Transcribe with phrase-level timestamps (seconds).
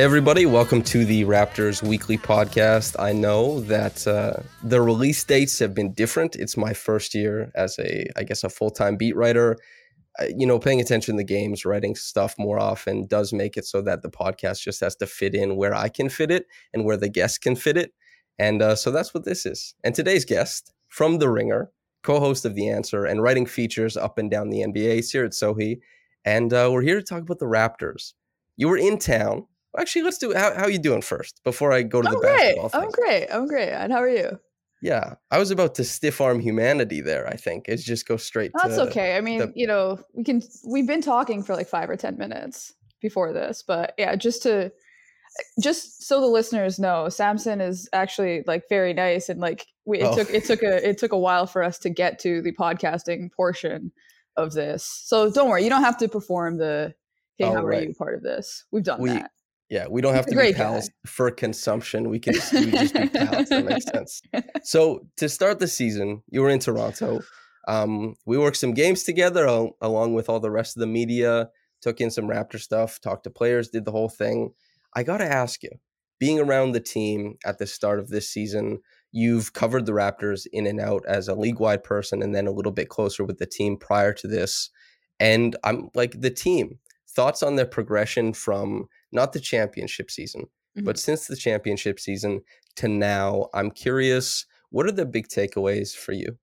[0.00, 2.98] Everybody, welcome to the Raptors Weekly Podcast.
[2.98, 6.36] I know that uh, the release dates have been different.
[6.36, 9.58] It's my first year as a, I guess, a full time beat writer.
[10.18, 13.66] Uh, you know, paying attention to the games, writing stuff more often does make it
[13.66, 16.86] so that the podcast just has to fit in where I can fit it and
[16.86, 17.92] where the guest can fit it.
[18.38, 19.74] And uh, so that's what this is.
[19.84, 21.72] And today's guest from The Ringer,
[22.02, 25.80] co host of The Answer, and writing features up and down the NBA, Seerat Sohi.
[26.24, 28.14] And uh, we're here to talk about the Raptors.
[28.56, 29.44] You were in town
[29.78, 32.56] Actually, let's do how how you doing first before I go to I'm the great.
[32.56, 32.70] basketball.
[32.82, 33.26] I'm great.
[33.32, 33.70] I'm great.
[33.70, 34.38] And how are you?
[34.82, 37.26] Yeah, I was about to stiff arm humanity there.
[37.28, 38.50] I think it's just go straight.
[38.54, 39.16] That's okay.
[39.16, 40.42] I mean, the- you know, we can.
[40.66, 44.72] We've been talking for like five or ten minutes before this, but yeah, just to,
[45.62, 50.04] just so the listeners know, Samson is actually like very nice, and like we it
[50.04, 50.16] Oh.
[50.16, 53.30] took it took a it took a while for us to get to the podcasting
[53.32, 53.92] portion
[54.36, 54.84] of this.
[55.04, 56.94] So don't worry, you don't have to perform the.
[57.36, 57.82] Hey, Oh, how right.
[57.82, 57.94] are you?
[57.94, 59.30] Part of this, we've done We- that.
[59.70, 60.64] Yeah, we don't have to be great guy.
[60.64, 62.10] pals for consumption.
[62.10, 63.48] We can just, we just be pals.
[63.48, 64.20] That makes sense.
[64.64, 67.20] So to start the season, you were in Toronto.
[67.68, 71.50] Um, we worked some games together al- along with all the rest of the media.
[71.82, 74.52] Took in some Raptor stuff, talked to players, did the whole thing.
[74.94, 75.70] I got to ask you,
[76.18, 78.80] being around the team at the start of this season,
[79.12, 82.72] you've covered the Raptors in and out as a league-wide person, and then a little
[82.72, 84.68] bit closer with the team prior to this.
[85.20, 86.80] And I'm like the team.
[87.08, 92.42] Thoughts on their progression from not the championship season, but since the championship season
[92.76, 96.38] to now, I'm curious, what are the big takeaways for you?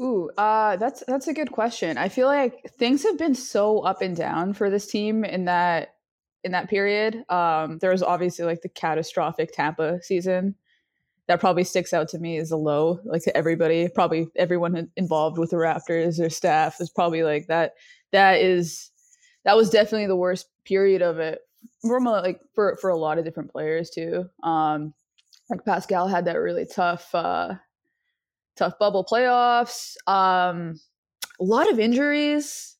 [0.00, 1.98] Ooh, uh, that's that's a good question.
[1.98, 5.94] I feel like things have been so up and down for this team in that
[6.42, 7.22] in that period.
[7.28, 10.54] Um, there was obviously like the catastrophic Tampa season
[11.26, 13.88] that probably sticks out to me as a low, like to everybody.
[13.88, 17.74] Probably everyone involved with the Raptors, or staff is probably like that.
[18.10, 18.90] That is
[19.44, 21.40] that was definitely the worst period of it.
[21.82, 24.26] From a- like for for a lot of different players too.
[24.42, 24.94] Um,
[25.48, 27.14] like Pascal had that really tough.
[27.14, 27.54] Uh,
[28.56, 30.78] tough bubble playoffs um
[31.40, 32.76] a lot of injuries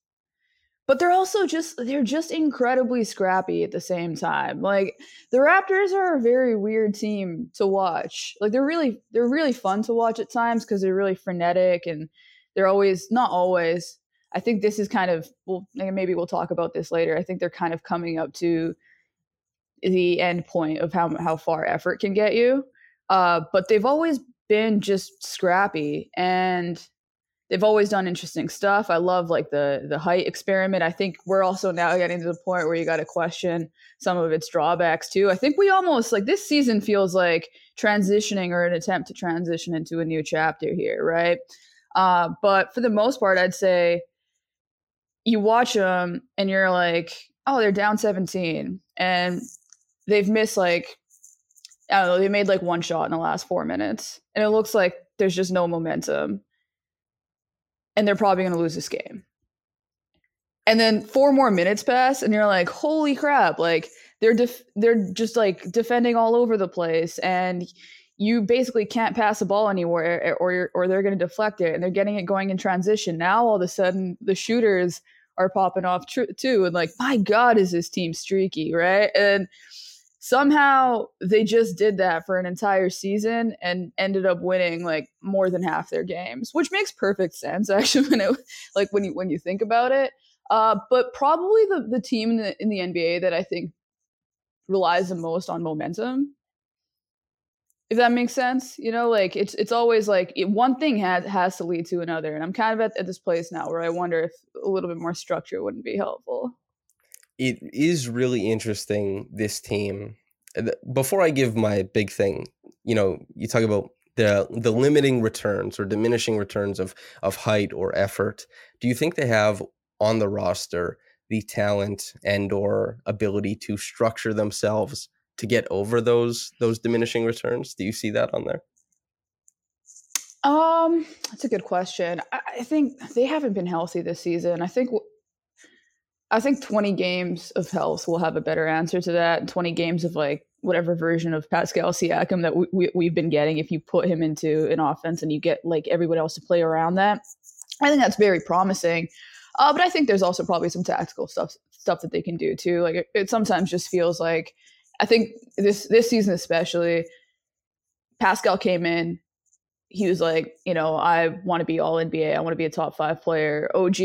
[0.87, 4.95] but they're also just they're just incredibly scrappy at the same time like
[5.31, 9.83] the raptors are a very weird team to watch like they're really they're really fun
[9.83, 12.11] to watch at times because they're really frenetic and
[12.55, 14.00] they're always not always
[14.35, 17.41] i think this is kind of well maybe we'll talk about this later i think
[17.41, 18.75] they're kind of coming up to
[19.83, 22.65] the end point of how how far effort can get you
[23.11, 26.89] uh, but they've always been just scrappy and
[27.51, 28.89] they've always done interesting stuff.
[28.89, 30.83] I love like the the height experiment.
[30.83, 33.69] I think we're also now getting to the point where you got to question
[33.99, 35.29] some of its drawbacks too.
[35.29, 39.75] I think we almost like this season feels like transitioning or an attempt to transition
[39.75, 41.39] into a new chapter here, right?
[41.97, 44.03] Uh, but for the most part, I'd say
[45.25, 47.13] you watch them and you're like,
[47.47, 49.41] oh, they're down 17 and
[50.07, 50.97] they've missed like
[51.91, 54.21] I don't know, they made like one shot in the last four minutes.
[54.35, 56.41] And it looks like there's just no momentum.
[57.97, 59.25] And they're probably going to lose this game.
[60.67, 63.59] And then four more minutes pass, and you're like, holy crap.
[63.59, 67.19] Like, they're def- they're just like defending all over the place.
[67.19, 67.67] And
[68.21, 71.73] you basically can't pass the ball anywhere eh, or, or they're going to deflect it.
[71.73, 73.17] And they're getting it going in transition.
[73.17, 75.01] Now, all of a sudden, the shooters
[75.39, 76.67] are popping off tr- too.
[76.67, 79.11] And like, my God, is this team streaky, right?
[79.17, 79.49] And
[80.19, 85.49] somehow they just did that for an entire season and ended up winning like more
[85.49, 88.37] than half their games which makes perfect sense actually when it
[88.77, 90.13] like when you when you think about it
[90.51, 93.73] uh but probably the the team in the, in the nba that i think
[94.69, 96.35] relies the most on momentum
[97.91, 101.25] if that makes sense you know like it's it's always like it, one thing has
[101.25, 103.83] has to lead to another and i'm kind of at, at this place now where
[103.83, 104.33] i wonder if
[104.65, 106.53] a little bit more structure wouldn't be helpful
[107.39, 110.17] It is really interesting, this team.
[110.93, 112.49] Before I give my big thing,
[112.85, 117.73] you know, you talk about the the limiting returns or diminishing returns of of height
[117.73, 118.47] or effort.
[118.81, 119.63] Do you think they have
[120.01, 120.99] on the roster
[121.29, 125.09] the talent and or ability to structure themselves
[125.41, 127.75] to get over those those diminishing returns?
[127.75, 128.63] Do you see that on there?
[130.43, 132.23] Um, that's a good question.
[132.33, 134.63] I, I think they haven't been healthy this season.
[134.63, 134.89] I think,
[136.31, 139.49] I think twenty games of health will have a better answer to that.
[139.49, 143.59] Twenty games of like whatever version of Pascal Siakam that we, we, we've been getting.
[143.59, 146.63] If you put him into an offense and you get like everyone else to play
[146.63, 147.21] around that,
[147.83, 149.09] I think that's very promising.
[149.59, 152.55] Uh, but I think there's also probably some tactical stuff stuff that they can do
[152.57, 152.83] too.
[152.83, 154.55] Like it, it sometimes just feels like
[155.01, 157.07] I think this this season especially,
[158.21, 159.19] Pascal came in
[159.91, 162.37] he was like, you know, I want to be all NBA.
[162.37, 163.69] I want to be a top five player.
[163.75, 163.97] OG,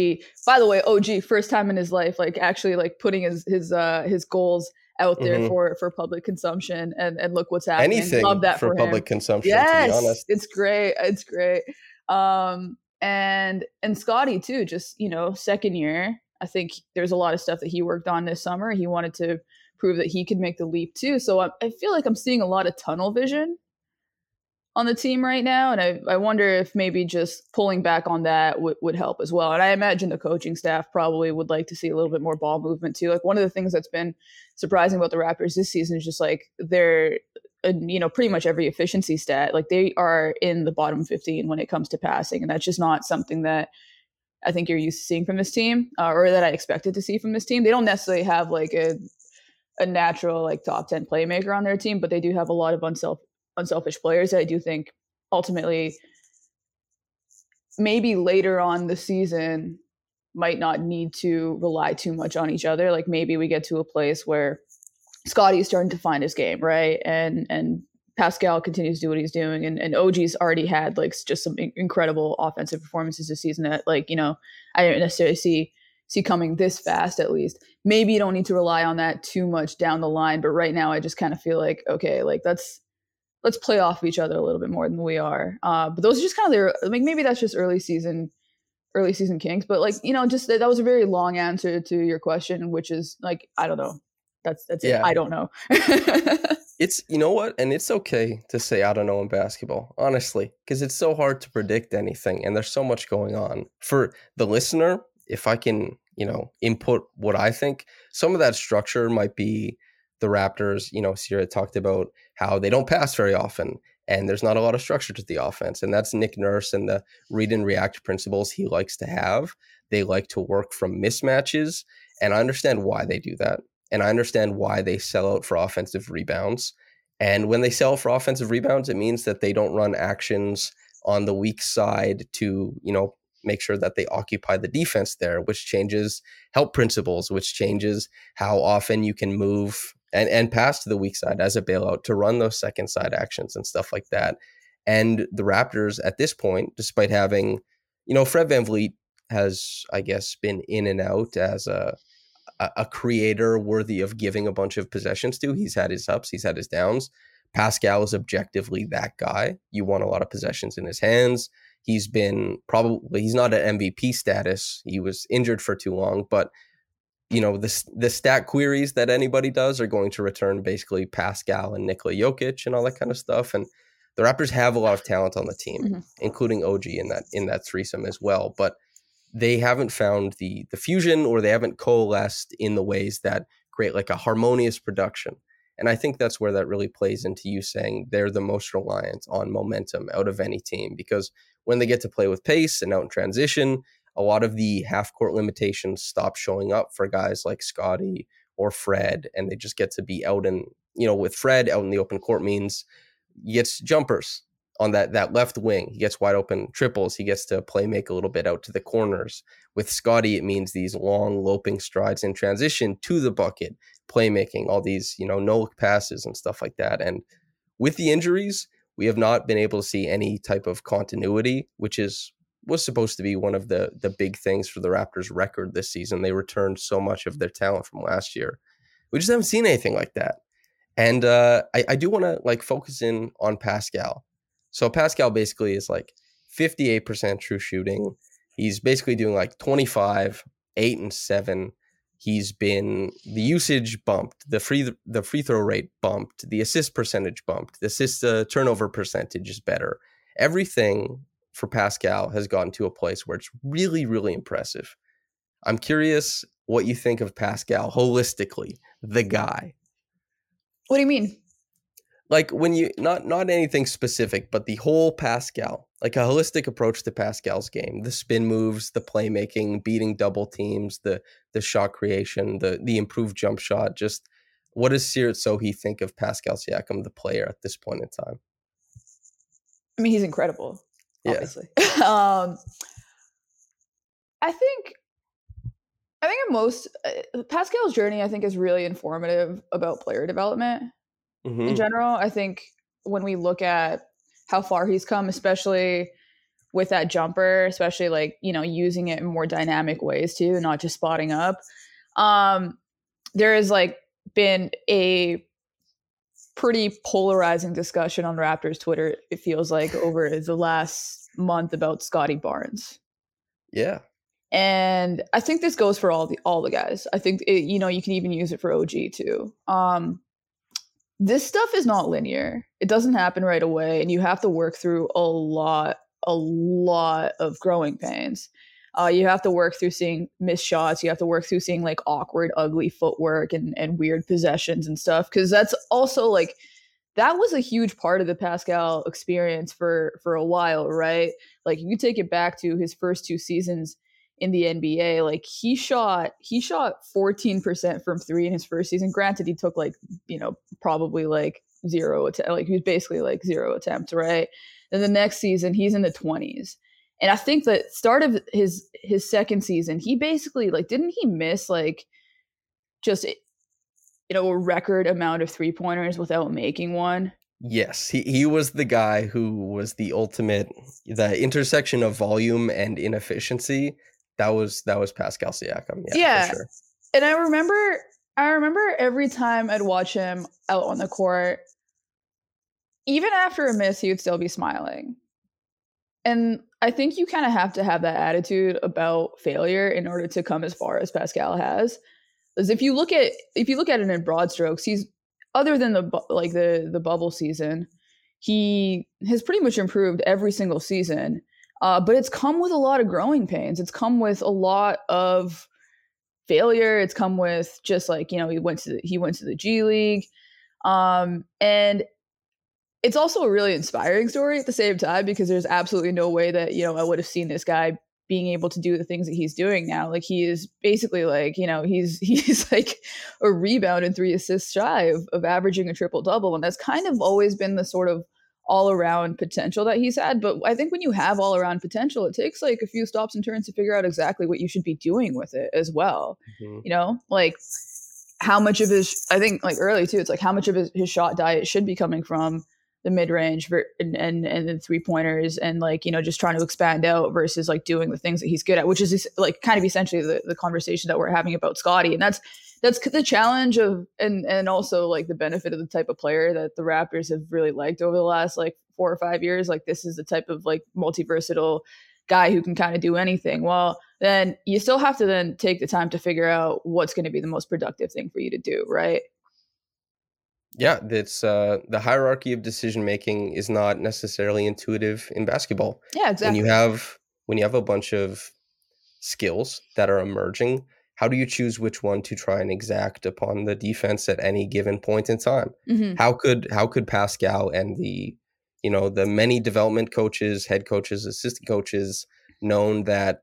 [0.46, 3.72] by the way, OG, first time in his life, like actually like putting his his
[3.72, 4.70] uh his goals
[5.00, 5.48] out there mm-hmm.
[5.48, 8.00] for for public consumption and and look what's happening.
[8.00, 9.18] Anything Love that for, for public him.
[9.18, 9.50] consumption.
[9.50, 10.96] Yes, it's great.
[11.00, 11.62] It's great.
[12.10, 14.66] Um and and Scottie too.
[14.66, 16.20] Just you know, second year.
[16.42, 18.72] I think there's a lot of stuff that he worked on this summer.
[18.72, 19.40] He wanted to
[19.86, 21.20] prove that he could make the leap too.
[21.20, 23.56] So I, I feel like I'm seeing a lot of tunnel vision
[24.76, 25.72] on the team right now.
[25.72, 29.32] And I, I wonder if maybe just pulling back on that w- would help as
[29.32, 29.54] well.
[29.54, 32.36] And I imagine the coaching staff probably would like to see a little bit more
[32.36, 33.12] ball movement too.
[33.12, 34.16] Like one of the things that's been
[34.56, 37.20] surprising about the Raptors this season is just like they're,
[37.64, 41.48] uh, you know, pretty much every efficiency stat, like they are in the bottom 15
[41.48, 42.42] when it comes to passing.
[42.42, 43.70] And that's just not something that
[44.44, 47.04] I think you're used to seeing from this team uh, or that I expected to
[47.04, 47.64] see from this team.
[47.64, 48.96] They don't necessarily have like a,
[49.80, 52.74] a natural like top 10 playmaker on their team, but they do have a lot
[52.74, 53.20] of unself
[53.58, 54.92] unselfish players I do think
[55.32, 55.96] ultimately
[57.78, 59.80] maybe later on the season
[60.34, 62.92] might not need to rely too much on each other.
[62.92, 64.60] Like maybe we get to a place where
[65.26, 67.02] Scottie is starting to find his game, right?
[67.06, 67.82] And and
[68.18, 71.56] Pascal continues to do what he's doing, and, and OG's already had like just some
[71.76, 74.36] incredible offensive performances this season that like you know
[74.76, 75.72] I didn't necessarily see
[76.08, 77.64] see coming this fast at least.
[77.84, 80.74] Maybe you don't need to rely on that too much down the line, but right
[80.74, 82.82] now I just kind of feel like okay, like that's
[83.44, 85.58] let's play off of each other a little bit more than we are.
[85.62, 88.32] Uh, but those are just kind of their like maybe that's just early season
[88.96, 89.66] early season kinks.
[89.66, 92.90] But like you know, just that was a very long answer to your question, which
[92.90, 94.00] is like I don't know.
[94.44, 95.00] That's that's yeah.
[95.00, 95.04] it.
[95.04, 95.50] I don't know.
[96.80, 100.52] it's you know what, and it's okay to say I don't know in basketball, honestly,
[100.66, 103.66] because it's so hard to predict anything, and there's so much going on.
[103.80, 108.56] For the listener, if I can, you know, input what I think, some of that
[108.56, 109.78] structure might be
[110.22, 114.44] the Raptors, you know, Seerat talked about how they don't pass very often and there's
[114.44, 115.82] not a lot of structure to the offense.
[115.82, 119.54] And that's Nick Nurse and the read and react principles he likes to have.
[119.90, 121.84] They like to work from mismatches.
[122.22, 123.62] And I understand why they do that.
[123.92, 126.74] And I understand why they sell out for offensive rebounds.
[127.20, 130.72] And when they sell for offensive rebounds, it means that they don't run actions
[131.06, 135.42] on the weak side to, you know, make sure that they occupy the defense there,
[135.42, 136.22] which changes
[136.54, 141.16] help principles, which changes how often you can move and and pass to the weak
[141.16, 144.38] side as a bailout to run those second side actions and stuff like that.
[144.88, 147.60] And the Raptors at this point, despite having,
[148.06, 148.94] you know, Fred VanVleet
[149.30, 151.98] has, I guess, been in and out as a
[152.60, 155.54] a creator worthy of giving a bunch of possessions to.
[155.54, 157.10] He's had his ups, he's had his downs.
[157.54, 159.56] Pascal is objectively that guy.
[159.72, 161.50] You want a lot of possessions in his hands.
[161.86, 164.82] He's been probably he's not at MVP status.
[164.86, 166.50] He was injured for too long, but
[167.30, 171.76] you know the the stat queries that anybody does are going to return basically Pascal
[171.76, 173.54] and Nikola Jokic and all that kind of stuff.
[173.54, 173.68] And
[174.16, 176.00] the Raptors have a lot of talent on the team, mm-hmm.
[176.22, 178.56] including OG in that in that threesome as well.
[178.58, 178.76] But
[179.34, 183.94] they haven't found the the fusion or they haven't coalesced in the ways that create
[183.94, 185.36] like a harmonious production.
[185.78, 189.26] And I think that's where that really plays into you saying they're the most reliant
[189.30, 191.32] on momentum out of any team because
[191.66, 193.84] when they get to play with pace and out in transition,
[194.16, 198.72] a lot of the half court limitations stop showing up for guys like Scottie or
[198.72, 201.90] Fred, and they just get to be out in, you know, with Fred out in
[201.90, 202.86] the open court means
[203.44, 204.44] he gets jumpers
[204.80, 205.90] on that that left wing.
[205.92, 207.16] He gets wide open triples.
[207.16, 209.44] He gets to play make a little bit out to the corners.
[209.76, 213.76] With Scottie, it means these long loping strides in transition to the bucket,
[214.10, 217.02] playmaking, all these, you know, no look passes and stuff like that.
[217.02, 217.22] And
[217.78, 222.00] with the injuries, we have not been able to see any type of continuity, which
[222.00, 222.32] is
[222.68, 225.92] was supposed to be one of the the big things for the Raptors record this
[225.92, 226.22] season.
[226.22, 228.60] They returned so much of their talent from last year.
[229.12, 230.38] We just haven't seen anything like that.
[230.98, 234.26] And uh, I, I do want to like focus in on Pascal.
[234.72, 236.14] So Pascal basically is like
[236.58, 238.16] 58% true shooting.
[238.56, 240.44] He's basically doing like 25,
[240.78, 241.72] 8 and 7.
[242.26, 247.46] He's been the usage bumped, the free the free throw rate bumped, the assist percentage
[247.46, 250.00] bumped, the assist uh, turnover percentage is better.
[250.40, 254.96] Everything for Pascal has gotten to a place where it's really, really impressive.
[255.68, 259.76] I'm curious what you think of Pascal holistically, the guy.
[260.88, 261.40] What do you mean?
[262.30, 267.04] Like when you not not anything specific, but the whole Pascal, like a holistic approach
[267.04, 271.22] to Pascal's game, the spin moves, the playmaking, beating double teams, the
[271.54, 273.96] the shot creation, the the improved jump shot.
[273.96, 274.28] Just
[274.72, 278.40] what does Seerat Sohi think of Pascal Siakam, the player at this point in time?
[279.98, 280.82] I mean, he's incredible
[281.28, 281.68] obviously.
[282.04, 282.58] Um,
[284.42, 284.96] I think
[286.22, 290.84] I think most uh, Pascal's journey I think is really informative about player development
[291.46, 291.62] mm-hmm.
[291.62, 292.16] in general.
[292.16, 292.64] I think
[293.04, 294.08] when we look at
[294.50, 296.10] how far he's come, especially
[296.74, 300.82] with that jumper, especially like, you know, using it in more dynamic ways too, not
[300.82, 301.60] just spotting up.
[302.18, 302.78] Um,
[303.34, 303.98] there has like
[304.34, 305.46] been a
[306.56, 312.36] pretty polarizing discussion on Raptors Twitter, it feels like, over the last month about Scottie
[312.36, 313.00] Barnes.
[313.72, 314.00] Yeah.
[314.52, 317.08] And I think this goes for all the all the guys.
[317.12, 319.54] I think it, you know you can even use it for OG too.
[319.68, 320.22] Um,
[321.20, 322.68] this stuff is not linear.
[322.80, 327.34] It doesn't happen right away, and you have to work through a lot a lot
[327.40, 328.50] of growing pains.
[328.98, 331.04] Uh, you have to work through seeing missed shots.
[331.04, 334.98] You have to work through seeing like awkward, ugly footwork and, and weird possessions and
[334.98, 335.30] stuff.
[335.30, 336.56] Cause that's also like,
[337.16, 341.32] that was a huge part of the Pascal experience for for a while, right?
[341.66, 343.98] Like you take it back to his first two seasons
[344.40, 349.12] in the NBA, like he shot he shot 14% from 3 in his first season.
[349.12, 349.96] Granted, he took like,
[350.28, 354.50] you know, probably like zero att- like he was basically like zero attempts, right?
[354.92, 356.76] Then the next season, he's in the 20s.
[357.22, 361.28] And I think that start of his his second season, he basically like didn't he
[361.28, 362.06] miss like
[363.04, 363.36] just eh,
[364.30, 367.32] you know a record amount of three pointers without making one?
[367.62, 370.70] Yes, he, he was the guy who was the ultimate
[371.06, 373.96] the intersection of volume and inefficiency.
[374.38, 376.04] That was that was Pascal Siakam.
[376.08, 376.50] Yeah, yeah.
[376.50, 376.68] Sure.
[377.14, 378.00] And I remember
[378.38, 381.60] I remember every time I'd watch him out on the court,
[383.06, 385.16] even after a miss, he would still be smiling.
[386.26, 390.28] And I think you kind of have to have that attitude about failure in order
[390.28, 392.00] to come as far as Pascal has.
[392.56, 395.06] Because if you look at if you look at it in broad strokes, he's
[395.54, 397.88] other than the like the the bubble season,
[398.40, 401.42] he has pretty much improved every single season.
[401.82, 403.80] Uh, but it's come with a lot of growing pains.
[403.80, 405.68] It's come with a lot of
[406.48, 407.00] failure.
[407.00, 409.56] It's come with just like you know he went to the, he went to the
[409.56, 410.26] G League,
[410.84, 412.04] um, and
[413.04, 416.52] it's also a really inspiring story at the same time because there's absolutely no way
[416.52, 419.28] that you know I would have seen this guy being able to do the things
[419.28, 420.10] that he's doing now.
[420.10, 422.98] Like he is basically like you know he's he's like
[423.42, 427.08] a rebound and three assists shy of, of averaging a triple double, and that's kind
[427.08, 428.24] of always been the sort of
[428.68, 430.42] all around potential that he's had.
[430.42, 433.36] But I think when you have all around potential, it takes like a few stops
[433.36, 436.38] and turns to figure out exactly what you should be doing with it as well.
[436.62, 436.80] Mm-hmm.
[436.84, 437.56] You know, like
[438.40, 440.92] how much of his I think like early too, it's like how much of his,
[440.96, 442.66] his shot diet should be coming from
[443.04, 443.70] the mid range
[444.00, 447.32] and, and and the three pointers and like you know just trying to expand out
[447.34, 450.24] versus like doing the things that he's good at, which is like kind of essentially
[450.24, 452.14] the, the conversation that we're having about Scottie.
[452.14, 452.42] and that's
[452.82, 456.54] that's the challenge of and and also like the benefit of the type of player
[456.54, 459.68] that the Raptors have really liked over the last like four or five years.
[459.68, 461.84] Like this is the type of like multi versatile
[462.28, 463.62] guy who can kind of do anything.
[463.62, 467.26] Well, then you still have to then take the time to figure out what's going
[467.26, 469.22] to be the most productive thing for you to do, right?
[470.78, 476.02] Yeah, it's uh, the hierarchy of decision making is not necessarily intuitive in basketball.
[476.14, 476.60] Yeah, exactly.
[476.60, 478.52] When you have when you have a bunch of
[479.22, 483.66] skills that are emerging, how do you choose which one to try and exact upon
[483.66, 485.72] the defense at any given point in time?
[485.90, 486.16] Mm-hmm.
[486.18, 488.36] How could how could Pascal and the
[488.84, 492.28] you know the many development coaches, head coaches, assistant coaches
[492.62, 493.42] known that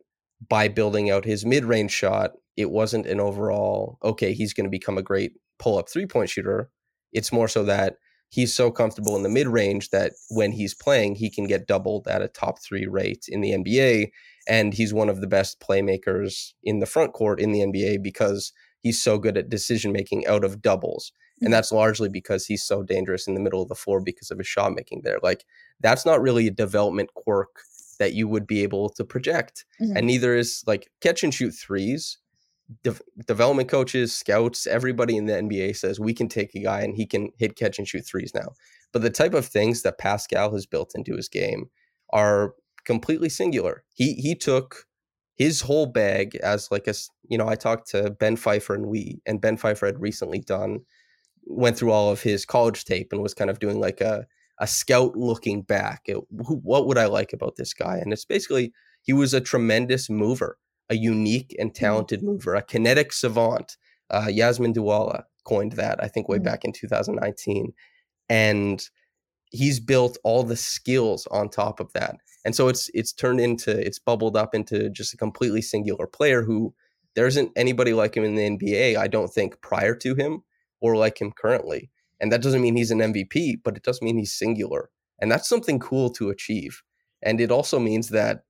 [0.49, 4.99] by building out his mid-range shot, it wasn't an overall okay, he's going to become
[4.99, 6.71] a great pull-up three-point shooter
[7.13, 7.97] it's more so that
[8.31, 12.09] he's so comfortable in the mid range that when he's playing, he can get doubled
[12.09, 14.11] at a top three rate in the NBA.
[14.49, 18.53] And he's one of the best playmakers in the front court in the NBA because
[18.81, 21.13] he's so good at decision making out of doubles.
[21.41, 21.53] And mm-hmm.
[21.53, 24.47] that's largely because he's so dangerous in the middle of the floor because of his
[24.47, 25.19] shot making there.
[25.23, 25.45] Like,
[25.81, 27.61] that's not really a development quirk
[27.99, 29.65] that you would be able to project.
[29.81, 29.97] Mm-hmm.
[29.97, 32.19] And neither is like catch and shoot threes
[32.83, 32.95] de-
[33.27, 37.07] development coaches, scouts, everybody in the NBA says we can take a guy and he
[37.07, 38.53] can hit, catch, and shoot threes now.
[38.93, 41.71] But the type of things that Pascal has built into his game
[42.11, 42.55] are
[42.85, 43.85] completely singular.
[43.95, 44.87] He he took
[45.37, 46.95] his whole bag as like a
[47.29, 50.81] you know I talked to Ben Pfeiffer and we and Ben Pfeiffer had recently done
[51.45, 54.27] went through all of his college tape and was kind of doing like a
[54.59, 58.25] a scout looking back at who, what would I like about this guy and it's
[58.25, 58.73] basically
[59.03, 60.59] he was a tremendous mover
[60.93, 61.85] a unique and mm-hmm.
[61.85, 62.33] talented mm-hmm.
[62.33, 63.77] mover, a kinetic savant.
[64.11, 66.45] Uh, Yasmin Duale coined that, I think, way mm-hmm.
[66.45, 67.73] back in 2019.
[68.29, 68.89] And
[69.51, 72.17] he's built all the skills on top of that.
[72.45, 76.43] And so it's it's turned into it's bubbled up into just a completely singular player
[76.43, 76.75] who
[77.15, 80.43] there isn't anybody like him in the NBA, I don't think, prior to him
[80.81, 81.91] or like him currently.
[82.21, 84.91] And that doesn't mean he's an MVP, but it does mean he's singular.
[85.21, 86.83] And that's something cool to achieve.
[87.23, 88.45] And it also means that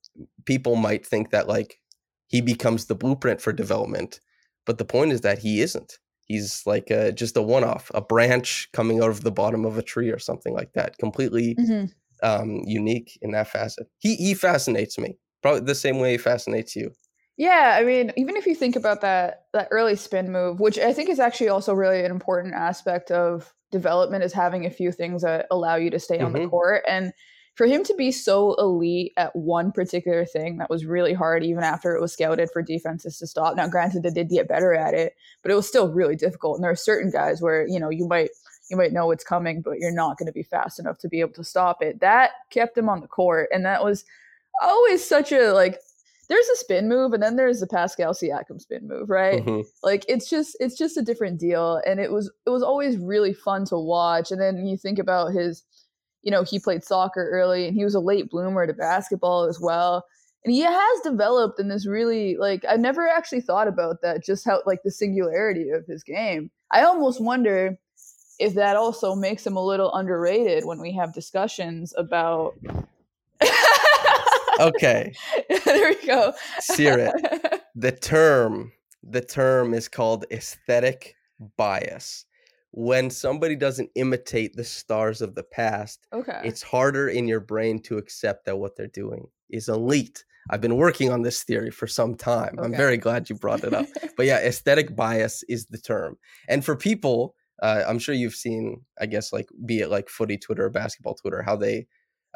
[0.44, 1.80] people might think that like
[2.28, 4.20] he becomes the blueprint for development.
[4.64, 5.98] But the point is that he isn't.
[6.26, 9.76] He's like a, just a one off, a branch coming out of the bottom of
[9.76, 11.86] a tree or something like that, completely mm-hmm.
[12.22, 13.86] Um, unique in that facet.
[13.98, 16.92] He he fascinates me, probably the same way he fascinates you.
[17.36, 20.92] Yeah, I mean, even if you think about that that early spin move, which I
[20.92, 25.22] think is actually also really an important aspect of development, is having a few things
[25.22, 26.34] that allow you to stay on Mhm.
[26.34, 26.82] the court.
[26.86, 27.12] And
[27.54, 31.62] for him to be so elite at one particular thing that was really hard, even
[31.64, 33.56] after it was scouted for defenses to stop.
[33.56, 36.56] Now, granted, they did get better at it, but it was still really difficult.
[36.56, 38.30] And there are certain guys where you know you might
[38.72, 41.20] you might know it's coming, but you're not going to be fast enough to be
[41.20, 42.00] able to stop it.
[42.00, 44.04] That kept him on the court, and that was
[44.62, 45.78] always such a like
[46.28, 49.44] there's a spin move and then there's the Pascal Siakam spin move, right?
[49.44, 49.64] Mhm.
[49.82, 53.34] Like it's just it's just a different deal and it was it was always really
[53.34, 55.64] fun to watch and then you think about his
[56.22, 59.58] you know, he played soccer early and he was a late bloomer to basketball as
[59.60, 60.04] well.
[60.44, 64.44] And he has developed in this really like I never actually thought about that just
[64.46, 66.50] how like the singularity of his game.
[66.70, 67.78] I almost wonder
[68.42, 72.54] if that also makes him a little underrated when we have discussions about
[74.60, 75.14] Okay,
[75.64, 76.34] there we go.
[76.60, 77.62] sear it.
[77.74, 78.72] the term
[79.02, 81.16] the term is called aesthetic
[81.56, 82.26] bias.
[82.72, 86.40] When somebody doesn't imitate the stars of the past, okay.
[86.44, 90.24] it's harder in your brain to accept that what they're doing is elite.
[90.50, 92.58] I've been working on this theory for some time.
[92.58, 93.86] I'm very glad you brought it up.
[94.16, 96.16] but yeah, aesthetic bias is the term.
[96.48, 100.36] And for people, uh, I'm sure you've seen, I guess, like be it like footy
[100.36, 101.86] Twitter or basketball Twitter, how they,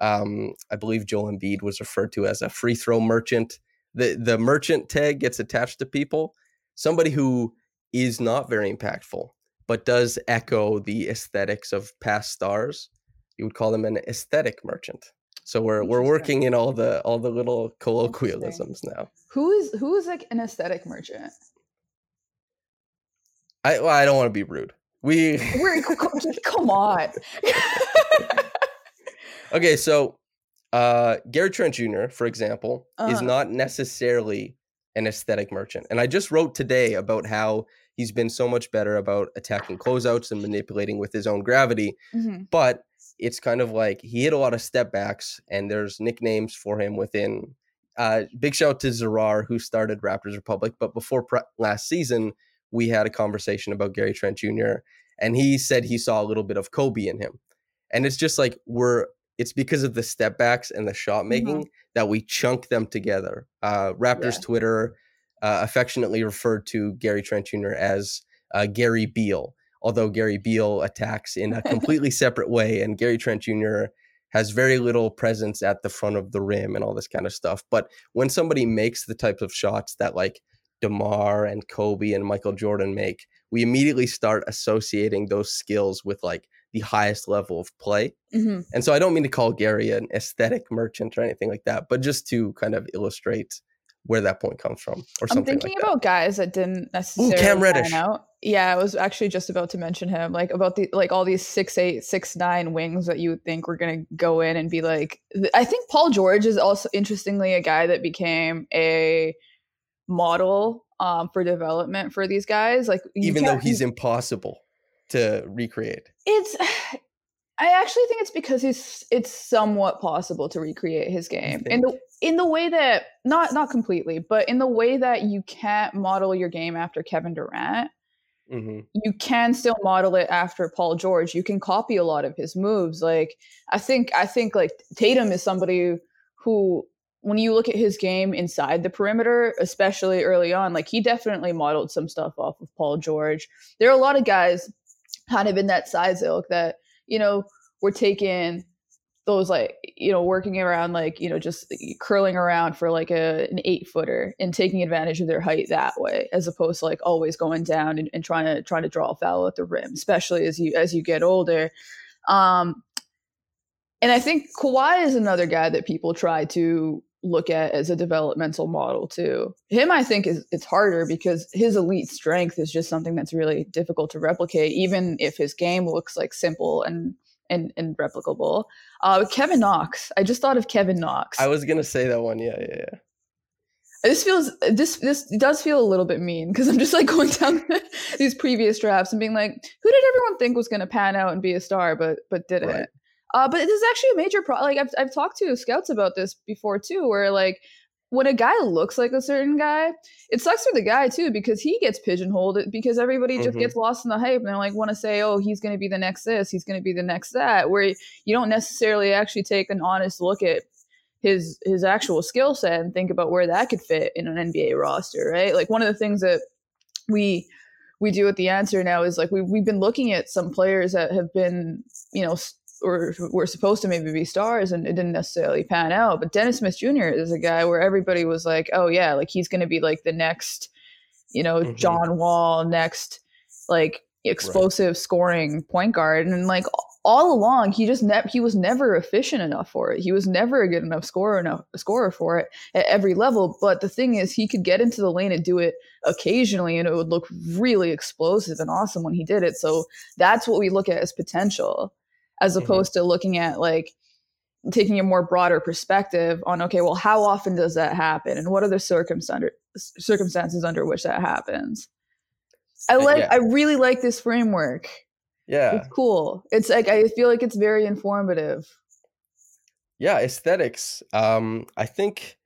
[0.00, 3.58] um, I believe Joel Embiid was referred to as a free throw merchant.
[3.94, 6.34] The the merchant tag gets attached to people.
[6.76, 7.54] Somebody who
[7.92, 9.30] is not very impactful,
[9.66, 12.88] but does echo the aesthetics of past stars.
[13.36, 15.06] You would call them an aesthetic merchant.
[15.42, 19.08] So we're we're working in all the all the little colloquialisms now.
[19.30, 21.32] who is who is like an aesthetic merchant?
[23.64, 24.72] I well, I don't want to be rude.
[25.06, 25.80] We We're,
[26.44, 27.08] come on.
[29.52, 30.18] okay, so
[30.72, 33.20] uh Gary Trent Jr., for example, is Uh-huh.
[33.24, 34.56] not necessarily
[34.96, 35.86] an aesthetic merchant.
[35.90, 37.66] And I just wrote today about how
[37.96, 41.96] he's been so much better about attacking closeouts and manipulating with his own gravity.
[42.14, 42.48] Mhm.
[42.50, 42.82] But
[43.18, 46.80] it's kind of like he hit a lot of step backs, and there's nicknames for
[46.80, 47.54] him within.
[47.96, 50.74] Uh, big shout out to Zarar, who started Raptors Republic.
[50.78, 52.32] But before pre- last season,
[52.70, 54.76] we had a conversation about Gary Trent Jr.,
[55.18, 57.38] and he said he saw a little bit of Kobe in him.
[57.92, 59.06] And it's just like we're,
[59.38, 63.46] it's because of the step backs and the shot making that we chunk them together.
[63.62, 64.40] Uh, Raptors Yeah.
[64.42, 64.96] Twitter
[65.42, 67.72] uh, affectionately referred to Gary Trent Jr.
[67.72, 68.22] as
[68.54, 73.42] uh, Gary Beal, although Gary Beal attacks in a completely separate way, and Gary Trent
[73.42, 73.84] Jr.
[74.30, 77.32] has very little presence at the front of the rim and all this kind of
[77.32, 77.62] stuff.
[77.70, 80.40] But when somebody makes the types of shots that like
[80.80, 86.48] DeMar and Kobe and Michael Jordan make, we immediately start associating those skills with like
[86.72, 88.14] the highest level of play.
[88.34, 88.64] Mhm.
[88.74, 91.86] And so I don't mean to call Gary an aesthetic merchant or anything like that,
[91.88, 93.60] but just to kind of illustrate
[94.04, 95.86] where that point comes from or I'm thinking like that.
[95.86, 97.92] about guys that didn't necessarily Cam pan Reddish.
[97.92, 98.26] out.
[98.40, 101.44] Yeah, I was actually just about to mention him, like about the like all these
[101.44, 104.82] six eight, six nine wings that you would think were gonna go in and be
[104.82, 105.20] like.
[105.54, 109.34] I think Paul George is also interestingly a guy that became a
[110.08, 112.88] model um, for development for these guys.
[112.88, 114.60] Like Even though he's impossible
[115.10, 116.08] to recreate.
[116.24, 116.56] it's
[117.58, 121.98] I actually think it's because he's it's somewhat possible to recreate his game in the
[122.20, 126.34] in the way that not not completely, but in the way that you can't model
[126.34, 127.90] your game after Kevin Durant.
[128.50, 131.34] hmm You can still model it after Paul George.
[131.34, 133.00] You can copy a lot of his moves.
[133.00, 133.36] Like
[133.70, 135.96] I think I think like Tatum is somebody
[136.34, 136.86] who
[137.26, 141.52] when you look at his game inside the perimeter, especially early on, like he definitely
[141.52, 143.48] modeled some stuff off of Paul George.
[143.80, 144.72] There are a lot of guys
[145.28, 146.76] kind of in that size ilk that,
[147.08, 147.42] you know,
[147.82, 148.64] were taking
[149.24, 151.66] those like, you know, working around like, you know, just
[152.00, 155.94] curling around for like a an eight footer and taking advantage of their height that
[155.96, 159.10] way, as opposed to like always going down and, and trying to trying to draw
[159.10, 161.72] a foul at the rim, especially as you as you get older.
[162.28, 162.84] Um
[164.00, 167.96] and I think Kawhi is another guy that people try to look at as a
[167.96, 169.54] developmental model too.
[169.68, 173.64] Him, I think, is it's harder because his elite strength is just something that's really
[173.70, 177.14] difficult to replicate, even if his game looks like simple and
[177.48, 178.64] and, and replicable.
[179.02, 180.10] Uh, Kevin Knox.
[180.16, 181.38] I just thought of Kevin Knox.
[181.38, 182.38] I was gonna say that one.
[182.38, 182.98] Yeah, yeah, yeah.
[184.02, 187.30] this feels this this does feel a little bit mean because I'm just like going
[187.30, 187.64] down
[188.18, 191.32] these previous drafts and being like, who did everyone think was going to pan out
[191.32, 192.68] and be a star, but but didn't.
[192.68, 192.88] Right.
[193.34, 194.68] Uh, but this is actually a major problem.
[194.68, 197.60] Like I've I've talked to scouts about this before too, where like
[198.10, 199.90] when a guy looks like a certain guy,
[200.30, 203.58] it sucks for the guy too because he gets pigeonholed because everybody just mm-hmm.
[203.58, 205.78] gets lost in the hype and they like want to say, oh, he's going to
[205.78, 207.92] be the next this, he's going to be the next that, where
[208.24, 210.62] you don't necessarily actually take an honest look at
[211.20, 214.78] his his actual skill set and think about where that could fit in an NBA
[214.78, 215.54] roster, right?
[215.54, 216.42] Like one of the things that
[217.08, 217.48] we
[217.98, 220.92] we do at the answer now is like we we've been looking at some players
[220.92, 222.36] that have been, you know,
[222.86, 226.20] or were supposed to maybe be stars and it didn't necessarily pan out.
[226.20, 227.08] But Dennis Smith Jr.
[227.08, 230.04] is a guy where everybody was like, oh yeah, like he's going to be like
[230.04, 230.68] the next,
[231.30, 231.74] you know, mm-hmm.
[231.74, 233.20] John Wall, next
[233.68, 234.96] like explosive right.
[234.96, 236.64] scoring point guard, and like
[237.04, 240.00] all along he just ne- he was never efficient enough for it.
[240.00, 243.58] He was never a good enough scorer enough scorer for it at every level.
[243.60, 246.86] But the thing is, he could get into the lane and do it occasionally, and
[246.86, 249.56] it would look really explosive and awesome when he did it.
[249.56, 251.92] So that's what we look at as potential
[252.40, 252.64] as mm-hmm.
[252.64, 253.00] opposed mm-hmm.
[253.00, 253.92] to looking at like
[254.72, 258.36] taking a more broader perspective on okay well how often does that happen?
[258.36, 259.50] And what are the circumstances
[259.98, 261.88] circumstances under which that happens?
[262.88, 263.28] I like yeah.
[263.30, 264.88] i really like this framework.
[265.46, 265.76] Yeah.
[265.76, 266.44] It's cool.
[266.50, 268.66] It's like i feel like it's very informative.
[269.98, 271.02] Yeah aesthetics.
[271.12, 272.36] Um i think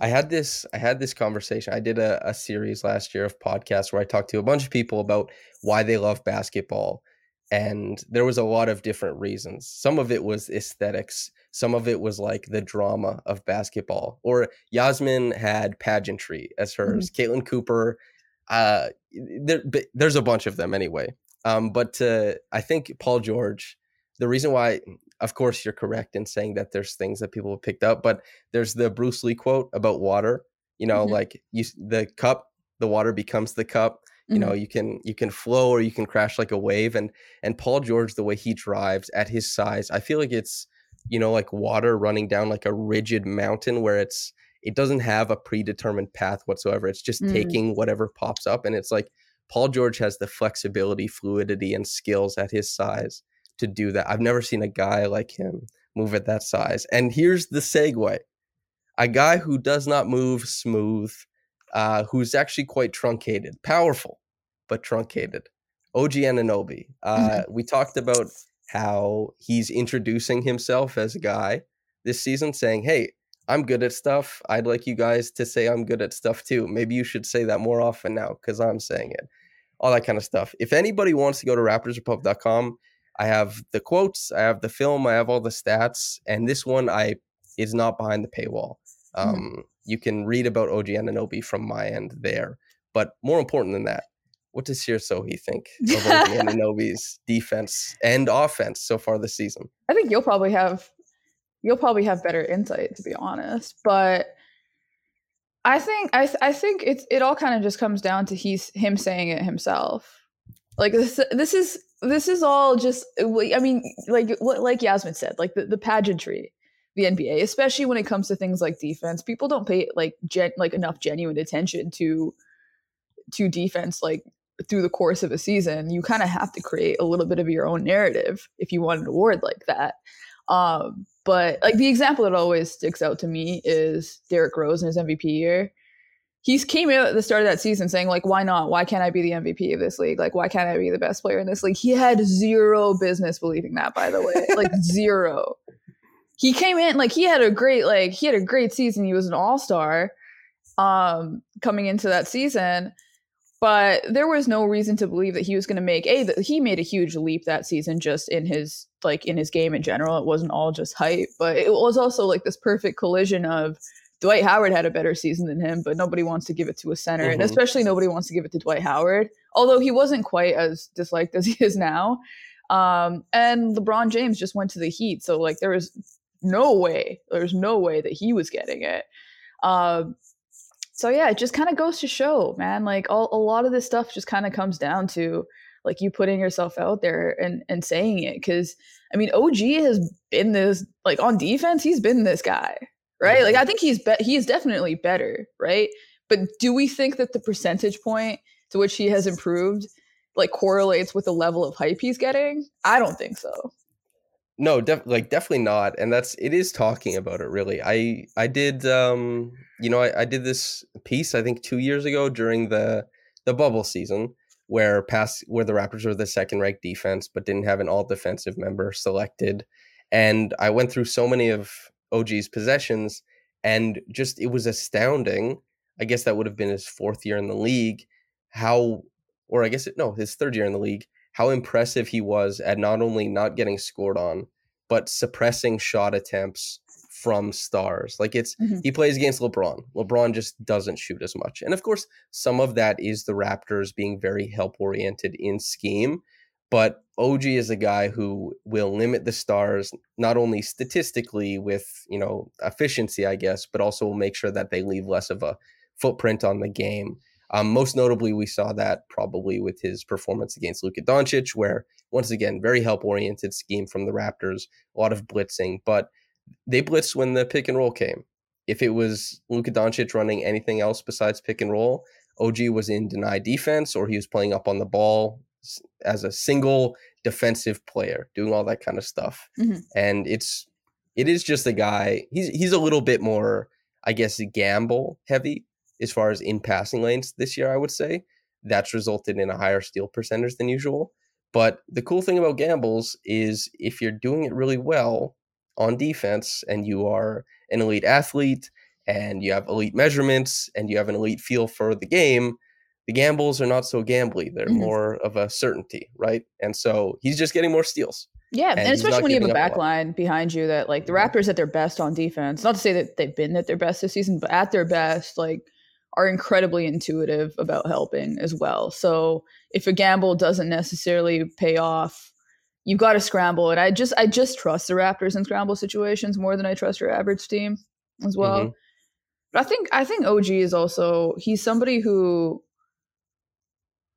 [0.00, 3.38] i had this i had this conversation i did a, a series last year of
[3.38, 7.02] podcasts where i talked to a bunch of people about why they love basketball
[7.50, 11.88] and there was a lot of different reasons some of it was aesthetics some of
[11.88, 17.32] it was like the drama of basketball or yasmin had pageantry as hers mm-hmm.
[17.32, 17.98] caitlin cooper
[18.48, 19.62] uh there,
[19.94, 21.12] there's a bunch of them anyway
[21.44, 23.76] um but uh, i think paul george
[24.18, 24.80] the reason why
[25.20, 28.22] of course you're correct in saying that there's things that people have picked up but
[28.52, 30.42] there's the bruce lee quote about water
[30.78, 31.12] you know mm-hmm.
[31.12, 32.46] like you the cup
[32.78, 34.00] the water becomes the cup
[34.30, 34.60] you know mm-hmm.
[34.60, 37.10] you can you can flow or you can crash like a wave and
[37.42, 40.66] and paul george the way he drives at his size i feel like it's
[41.08, 45.30] you know like water running down like a rigid mountain where it's it doesn't have
[45.30, 47.32] a predetermined path whatsoever it's just mm.
[47.32, 49.08] taking whatever pops up and it's like
[49.50, 53.22] paul george has the flexibility fluidity and skills at his size
[53.58, 55.66] to do that i've never seen a guy like him
[55.96, 58.18] move at that size and here's the segue
[58.96, 61.12] a guy who does not move smooth
[61.74, 64.20] uh, who's actually quite truncated, powerful,
[64.68, 65.48] but truncated.
[65.94, 66.86] OG Anunoby.
[67.02, 67.52] Uh, mm-hmm.
[67.52, 68.26] We talked about
[68.68, 71.62] how he's introducing himself as a guy
[72.04, 73.12] this season, saying, Hey,
[73.48, 74.40] I'm good at stuff.
[74.48, 76.68] I'd like you guys to say I'm good at stuff too.
[76.68, 79.28] Maybe you should say that more often now because I'm saying it.
[79.80, 80.54] All that kind of stuff.
[80.60, 82.78] If anybody wants to go to raptorsrepublic.com,
[83.18, 86.64] I have the quotes, I have the film, I have all the stats, and this
[86.64, 87.16] one I
[87.58, 88.76] is not behind the paywall.
[89.16, 89.28] Mm-hmm.
[89.28, 89.60] Um, mm-hmm.
[89.90, 92.58] You can read about OG Anunoby from my end there.
[92.94, 94.04] But more important than that,
[94.52, 99.68] what does Seerat Sohi think of OG Anunoby's defense and offense so far this season?
[99.88, 100.88] I think you'll probably have
[101.62, 104.28] you'll probably have better insight to be honest, but
[105.64, 108.34] I think I th- I think it's it all kind of just comes down to
[108.34, 110.24] he's him saying it himself.
[110.78, 115.54] Like this this is this is all just I mean like like Yasmin said like
[115.54, 116.52] the, the pageantry
[116.96, 119.22] the NBA, especially when it comes to things like defense.
[119.22, 122.34] People don't pay like gen- like enough genuine attention to
[123.32, 124.24] to defense like
[124.68, 125.90] through the course of a season.
[125.90, 128.82] You kind of have to create a little bit of your own narrative if you
[128.82, 129.94] want an award like that.
[130.48, 134.88] Um, but like the example that always sticks out to me is Derrick Rose in
[134.88, 135.72] his MVP year.
[136.42, 138.70] He came out at the start of that season saying like, "Why not?
[138.70, 140.18] Why can't I be the MVP of this league?
[140.18, 143.38] Like, why can't I be the best player in this league?" He had zero business
[143.38, 145.56] believing that, by the way, like zero
[146.40, 149.04] he came in like he had a great like he had a great season.
[149.04, 150.12] He was an all star
[150.78, 152.92] um coming into that season
[153.60, 156.38] but there was no reason to believe that he was going to make a that
[156.38, 159.82] he made a huge leap that season just in his like in his game in
[159.82, 163.76] general it wasn't all just hype but it was also like this perfect collision of
[164.20, 166.90] dwight howard had a better season than him but nobody wants to give it to
[166.90, 167.34] a center mm-hmm.
[167.34, 170.88] and especially nobody wants to give it to dwight howard although he wasn't quite as
[170.94, 172.18] disliked as he is now
[172.70, 175.90] um, and lebron james just went to the heat so like there was
[176.42, 177.20] no way.
[177.30, 179.04] There's no way that he was getting it.
[179.62, 180.16] Um,
[180.92, 182.84] so yeah, it just kind of goes to show, man.
[182.84, 185.46] Like all, a lot of this stuff just kind of comes down to
[185.84, 188.34] like you putting yourself out there and and saying it.
[188.34, 188.76] Because
[189.12, 191.82] I mean, OG has been this like on defense.
[191.82, 192.76] He's been this guy,
[193.20, 193.42] right?
[193.42, 195.88] Like I think he's be- he's definitely better, right?
[196.28, 199.86] But do we think that the percentage point to which he has improved
[200.36, 202.68] like correlates with the level of hype he's getting?
[202.84, 203.72] I don't think so.
[204.60, 205.98] No, def- like definitely not.
[205.98, 207.80] And that's it is talking about it really.
[207.82, 212.04] I I did um you know I, I did this piece I think two years
[212.04, 213.06] ago during the
[213.46, 214.34] the bubble season
[214.66, 218.04] where past where the Raptors were the second ranked defense but didn't have an all
[218.04, 219.64] defensive member selected.
[220.12, 221.70] And I went through so many of
[222.12, 223.22] OG's possessions
[223.64, 225.60] And just it was astounding.
[226.00, 228.06] I guess that would have been his fourth year in the league.
[228.50, 229.02] How,
[229.48, 231.06] or I guess it, no, his third year in the league,
[231.40, 234.46] how impressive he was at not only not getting scored on,
[234.90, 238.16] but suppressing shot attempts from stars.
[238.20, 238.80] Like it's mm-hmm.
[238.82, 239.80] he plays against LeBron.
[239.96, 241.62] LeBron just doesn't shoot as much.
[241.62, 246.20] And of course, some of that is the Raptors being very help oriented in scheme,
[246.70, 252.18] but OG is a guy who will limit the stars not only statistically with, you
[252.18, 255.56] know, efficiency, I guess, but also will make sure that they leave less of a
[255.96, 257.16] footprint on the game.
[257.52, 262.30] Um, most notably, we saw that probably with his performance against Luka Doncic, where once
[262.30, 264.62] again, very help oriented scheme from the Raptors,
[264.96, 266.08] a lot of blitzing, but
[266.66, 268.24] they blitzed when the pick and roll came.
[268.66, 272.04] If it was Luka Doncic running anything else besides pick and roll,
[272.38, 275.40] OG was in deny defense or he was playing up on the ball
[276.04, 279.48] as a single defensive player, doing all that kind of stuff.
[279.58, 279.80] Mm-hmm.
[279.94, 280.66] And it's
[281.16, 282.24] it is just a guy.
[282.30, 283.68] He's he's a little bit more,
[284.04, 285.64] I guess, gamble heavy
[286.00, 287.72] as far as in passing lanes this year.
[287.72, 288.24] I would say
[288.62, 291.12] that's resulted in a higher steal percentage than usual.
[291.52, 295.36] But the cool thing about gambles is if you're doing it really well
[295.76, 298.70] on defense and you are an elite athlete
[299.06, 302.56] and you have elite measurements and you have an elite feel for the game,
[303.06, 304.50] the gambles are not so gambly.
[304.54, 304.78] They're mm-hmm.
[304.78, 306.42] more of a certainty, right?
[306.60, 308.28] And so he's just getting more steals.
[308.52, 311.12] Yeah, and, and especially when you have a back line behind you that like the
[311.12, 311.36] mm-hmm.
[311.36, 312.62] Raptors at their best on defense.
[312.62, 315.38] Not to say that they've been at their best this season, but at their best,
[315.38, 315.62] like
[316.14, 318.90] are incredibly intuitive about helping as well.
[318.90, 322.32] So if a gamble doesn't necessarily pay off,
[322.84, 323.70] you've got to scramble.
[323.70, 327.00] And I just I just trust the Raptors in scramble situations more than I trust
[327.00, 327.78] your average team
[328.26, 328.60] as well.
[328.60, 328.70] Mm-hmm.
[329.52, 332.62] But I think I think OG is also he's somebody who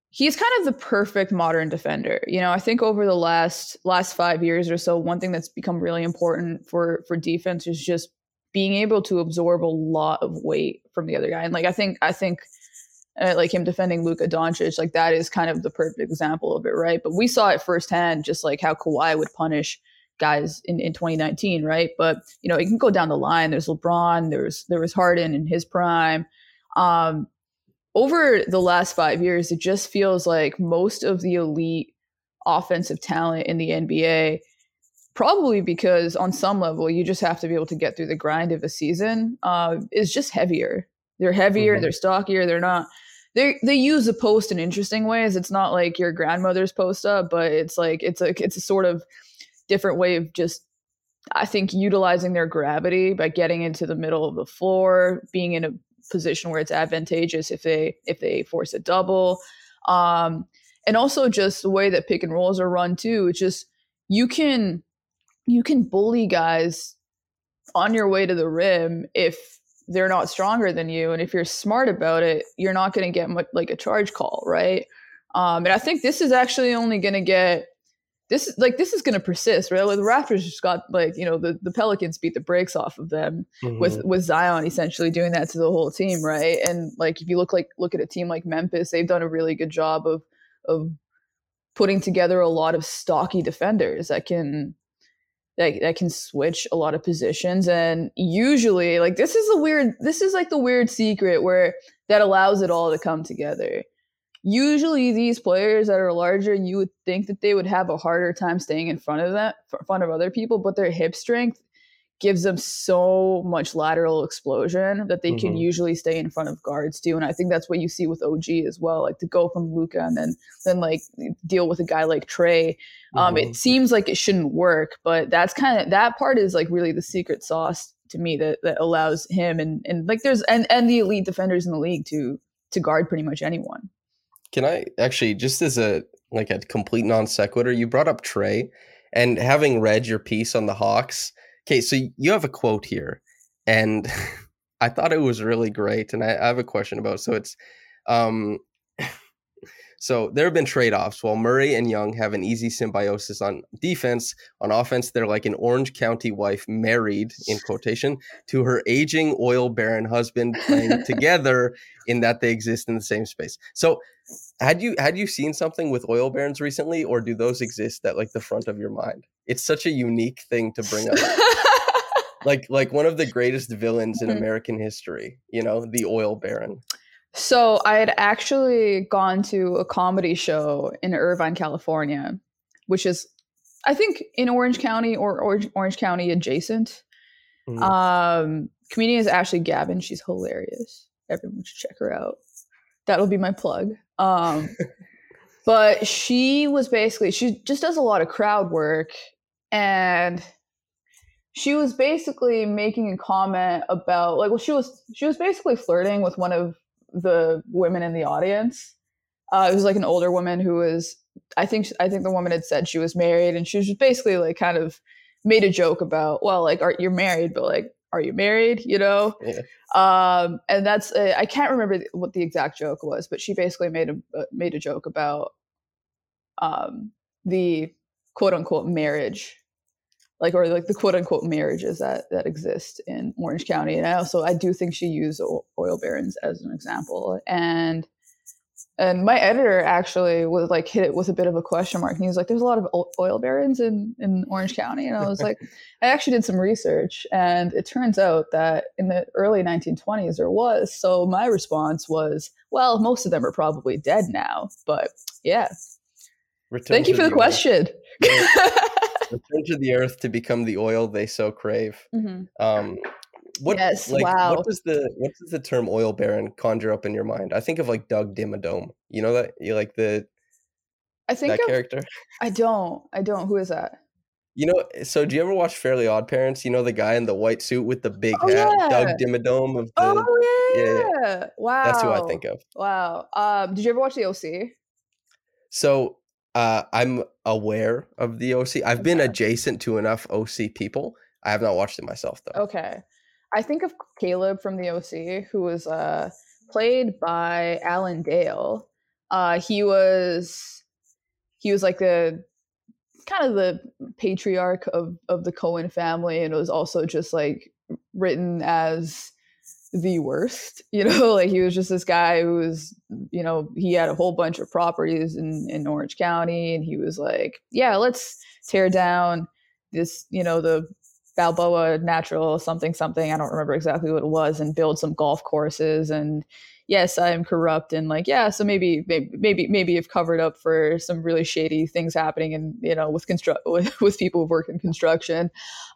[0.09, 2.21] he's kind of the perfect modern defender.
[2.27, 5.49] You know, I think over the last last 5 years or so one thing that's
[5.49, 8.09] become really important for for defense is just
[8.53, 11.43] being able to absorb a lot of weight from the other guy.
[11.43, 12.39] And like I think I think
[13.19, 16.65] uh, like him defending Luka Doncic, like that is kind of the perfect example of
[16.65, 17.01] it, right?
[17.03, 19.79] But we saw it firsthand, just like how Kawhi would punish
[20.19, 21.91] guys in, in 2019, right?
[21.97, 23.51] But you know, it can go down the line.
[23.51, 26.25] There's LeBron, there's there was Harden in his prime.
[26.75, 27.27] Um,
[27.95, 31.93] over the last five years, it just feels like most of the elite
[32.45, 34.39] offensive talent in the NBA,
[35.15, 38.15] probably because on some level you just have to be able to get through the
[38.15, 40.87] grind of a season, uh, is just heavier.
[41.19, 41.81] They're heavier, mm-hmm.
[41.81, 42.87] they're stockier, they're not.
[43.35, 45.35] They they use the post in interesting ways.
[45.35, 48.85] It's not like your grandmother's post up, but it's like it's a it's a sort
[48.85, 49.03] of
[49.67, 50.61] different way of just
[51.31, 55.63] I think utilizing their gravity by getting into the middle of the floor, being in
[55.63, 55.71] a
[56.11, 59.39] position where it's advantageous if they if they force a double
[59.87, 60.45] um
[60.85, 63.65] and also just the way that pick and rolls are run too it's just
[64.09, 64.83] you can
[65.45, 66.95] you can bully guys
[67.75, 71.45] on your way to the rim if they're not stronger than you and if you're
[71.45, 74.85] smart about it you're not going to get much like a charge call right
[75.35, 77.65] um and i think this is actually only going to get
[78.29, 79.85] this is like this is going to persist, right?
[79.85, 82.97] Like the Raptors just got like you know the, the Pelicans beat the brakes off
[82.97, 83.79] of them mm-hmm.
[83.79, 86.57] with with Zion essentially doing that to the whole team, right?
[86.67, 89.27] And like if you look like look at a team like Memphis, they've done a
[89.27, 90.23] really good job of
[90.67, 90.89] of
[91.75, 94.73] putting together a lot of stocky defenders that can
[95.57, 99.93] that, that can switch a lot of positions and usually like this is a weird
[99.99, 101.75] this is like the weird secret where
[102.09, 103.83] that allows it all to come together.
[104.43, 108.33] Usually these players that are larger, you would think that they would have a harder
[108.33, 109.55] time staying in front of that,
[109.87, 111.61] front of other people, but their hip strength
[112.23, 115.39] gives them so much lateral explosion that they mm-hmm.
[115.39, 117.17] can usually stay in front of guards too.
[117.17, 119.75] And I think that's what you see with OG as well, like to go from
[119.75, 120.33] Luka and then
[120.63, 121.01] then like
[121.45, 122.77] deal with a guy like Trey.
[123.17, 123.49] Um, mm-hmm.
[123.49, 126.93] It seems like it shouldn't work, but that's kind of that part is like really
[126.93, 130.89] the secret sauce to me that that allows him and and like there's and and
[130.89, 132.39] the elite defenders in the league to
[132.71, 133.89] to guard pretty much anyone.
[134.53, 137.73] Can I actually just as a like a complete non sequitur?
[137.73, 138.71] You brought up Trey,
[139.11, 141.33] and having read your piece on the Hawks.
[141.65, 143.21] Okay, so you have a quote here,
[143.65, 144.07] and
[144.81, 147.21] I thought it was really great, and I, I have a question about.
[147.21, 147.55] So it's,
[148.07, 148.59] um,
[149.99, 151.23] so there have been trade offs.
[151.23, 155.53] While Murray and Young have an easy symbiosis on defense, on offense, they're like an
[155.53, 161.73] Orange County wife married, in quotation, to her aging oil baron husband playing together
[162.07, 163.57] in that they exist in the same space.
[163.73, 163.99] So
[164.63, 168.17] had you had you seen something with oil barons recently, or do those exist at
[168.17, 169.25] like the front of your mind?
[169.45, 171.17] It's such a unique thing to bring up.
[172.45, 174.37] like like one of the greatest villains in mm-hmm.
[174.37, 176.79] American history, you know, the oil baron.
[177.33, 182.39] So I had actually gone to a comedy show in Irvine, California,
[182.85, 183.27] which is,
[183.85, 187.01] I think, in Orange County or Orange, Orange County adjacent.
[187.67, 187.81] Mm.
[187.81, 189.99] Um, comedian is Ashley Gavin.
[189.99, 191.07] She's hilarious.
[191.29, 192.35] Everyone should check her out.
[193.05, 193.91] That'll be my plug.
[194.19, 194.69] Um,
[195.65, 199.11] but she was basically she just does a lot of crowd work,
[199.71, 200.43] and
[201.53, 206.21] she was basically making a comment about like well she was she was basically flirting
[206.21, 206.75] with one of
[207.11, 208.95] the women in the audience.
[209.51, 211.15] Uh, it was like an older woman who was
[211.57, 213.99] I think I think the woman had said she was married, and she was just
[213.99, 214.99] basically like kind of
[215.45, 218.83] made a joke about well like are you're married, but like are you married?
[218.85, 219.61] You know, yeah.
[219.95, 223.89] um, and that's uh, I can't remember what the exact joke was, but she basically
[223.89, 225.53] made a uh, made a joke about
[226.59, 227.11] um,
[227.43, 227.93] the
[228.35, 229.57] quote unquote marriage
[230.39, 233.97] like or like the quote unquote marriages that that exist in Orange County.
[233.97, 237.39] And I also I do think she used oil barons as an example.
[237.47, 238.05] And
[238.97, 242.13] and my editor actually was like hit it with a bit of a question mark.
[242.13, 242.87] And he was like, "There's a lot of
[243.19, 245.57] oil barons in in Orange County." And I was like,
[246.01, 250.51] I actually did some research, and it turns out that in the early 1920s there
[250.51, 250.93] was.
[250.93, 255.09] So my response was, "Well, most of them are probably dead now." But
[255.43, 255.69] yeah.
[256.69, 257.87] Return Thank you for the, the question.
[259.31, 262.07] return to the earth to become the oil they so crave.
[262.13, 262.43] Mm-hmm.
[262.63, 262.97] Um,
[263.59, 264.55] what, yes, like, wow.
[264.55, 267.53] What does the what does the term oil baron conjure up in your mind?
[267.53, 268.89] I think of like Doug Dimmadome.
[269.09, 270.27] You know that you like the
[271.29, 272.01] I think that of, character.
[272.41, 273.03] I don't.
[273.13, 273.47] I don't.
[273.47, 273.99] Who is that?
[274.55, 276.63] You know, so do you ever watch Fairly Odd Parents?
[276.63, 278.89] You know the guy in the white suit with the big oh, hat, yeah.
[278.89, 279.91] Doug Dimmadome of the.
[279.97, 281.83] Oh yeah, yeah, yeah, wow.
[281.85, 282.61] That's who I think of.
[282.75, 283.27] Wow.
[283.33, 284.71] Um, did you ever watch the OC?
[285.69, 286.17] So
[286.55, 288.83] uh, I'm aware of the OC.
[288.85, 291.15] I've been adjacent to enough OC people.
[291.43, 292.63] I have not watched it myself though.
[292.63, 293.01] Okay.
[293.55, 296.29] I think of Caleb from the OC, who was uh,
[296.69, 298.87] played by Alan Dale.
[299.31, 300.83] Uh, he was
[301.59, 302.43] he was like the
[303.25, 303.79] kind of the
[304.17, 307.71] patriarch of of the Cohen family, and it was also just like
[308.13, 309.31] written as
[309.93, 310.81] the worst.
[310.91, 312.95] You know, like he was just this guy who was,
[313.31, 316.97] you know, he had a whole bunch of properties in, in Orange County and he
[316.97, 318.37] was like, yeah, let's
[318.67, 319.47] tear down
[319.91, 320.87] this, you know, the
[321.35, 323.31] Balboa natural something something.
[323.31, 326.43] I don't remember exactly what it was and build some golf courses and
[326.87, 330.99] yes, I'm corrupt and like, yeah, so maybe, maybe, maybe, maybe you've covered up for
[330.99, 334.69] some really shady things happening and, you know, with construct, with, with people who work
[334.69, 335.49] in construction.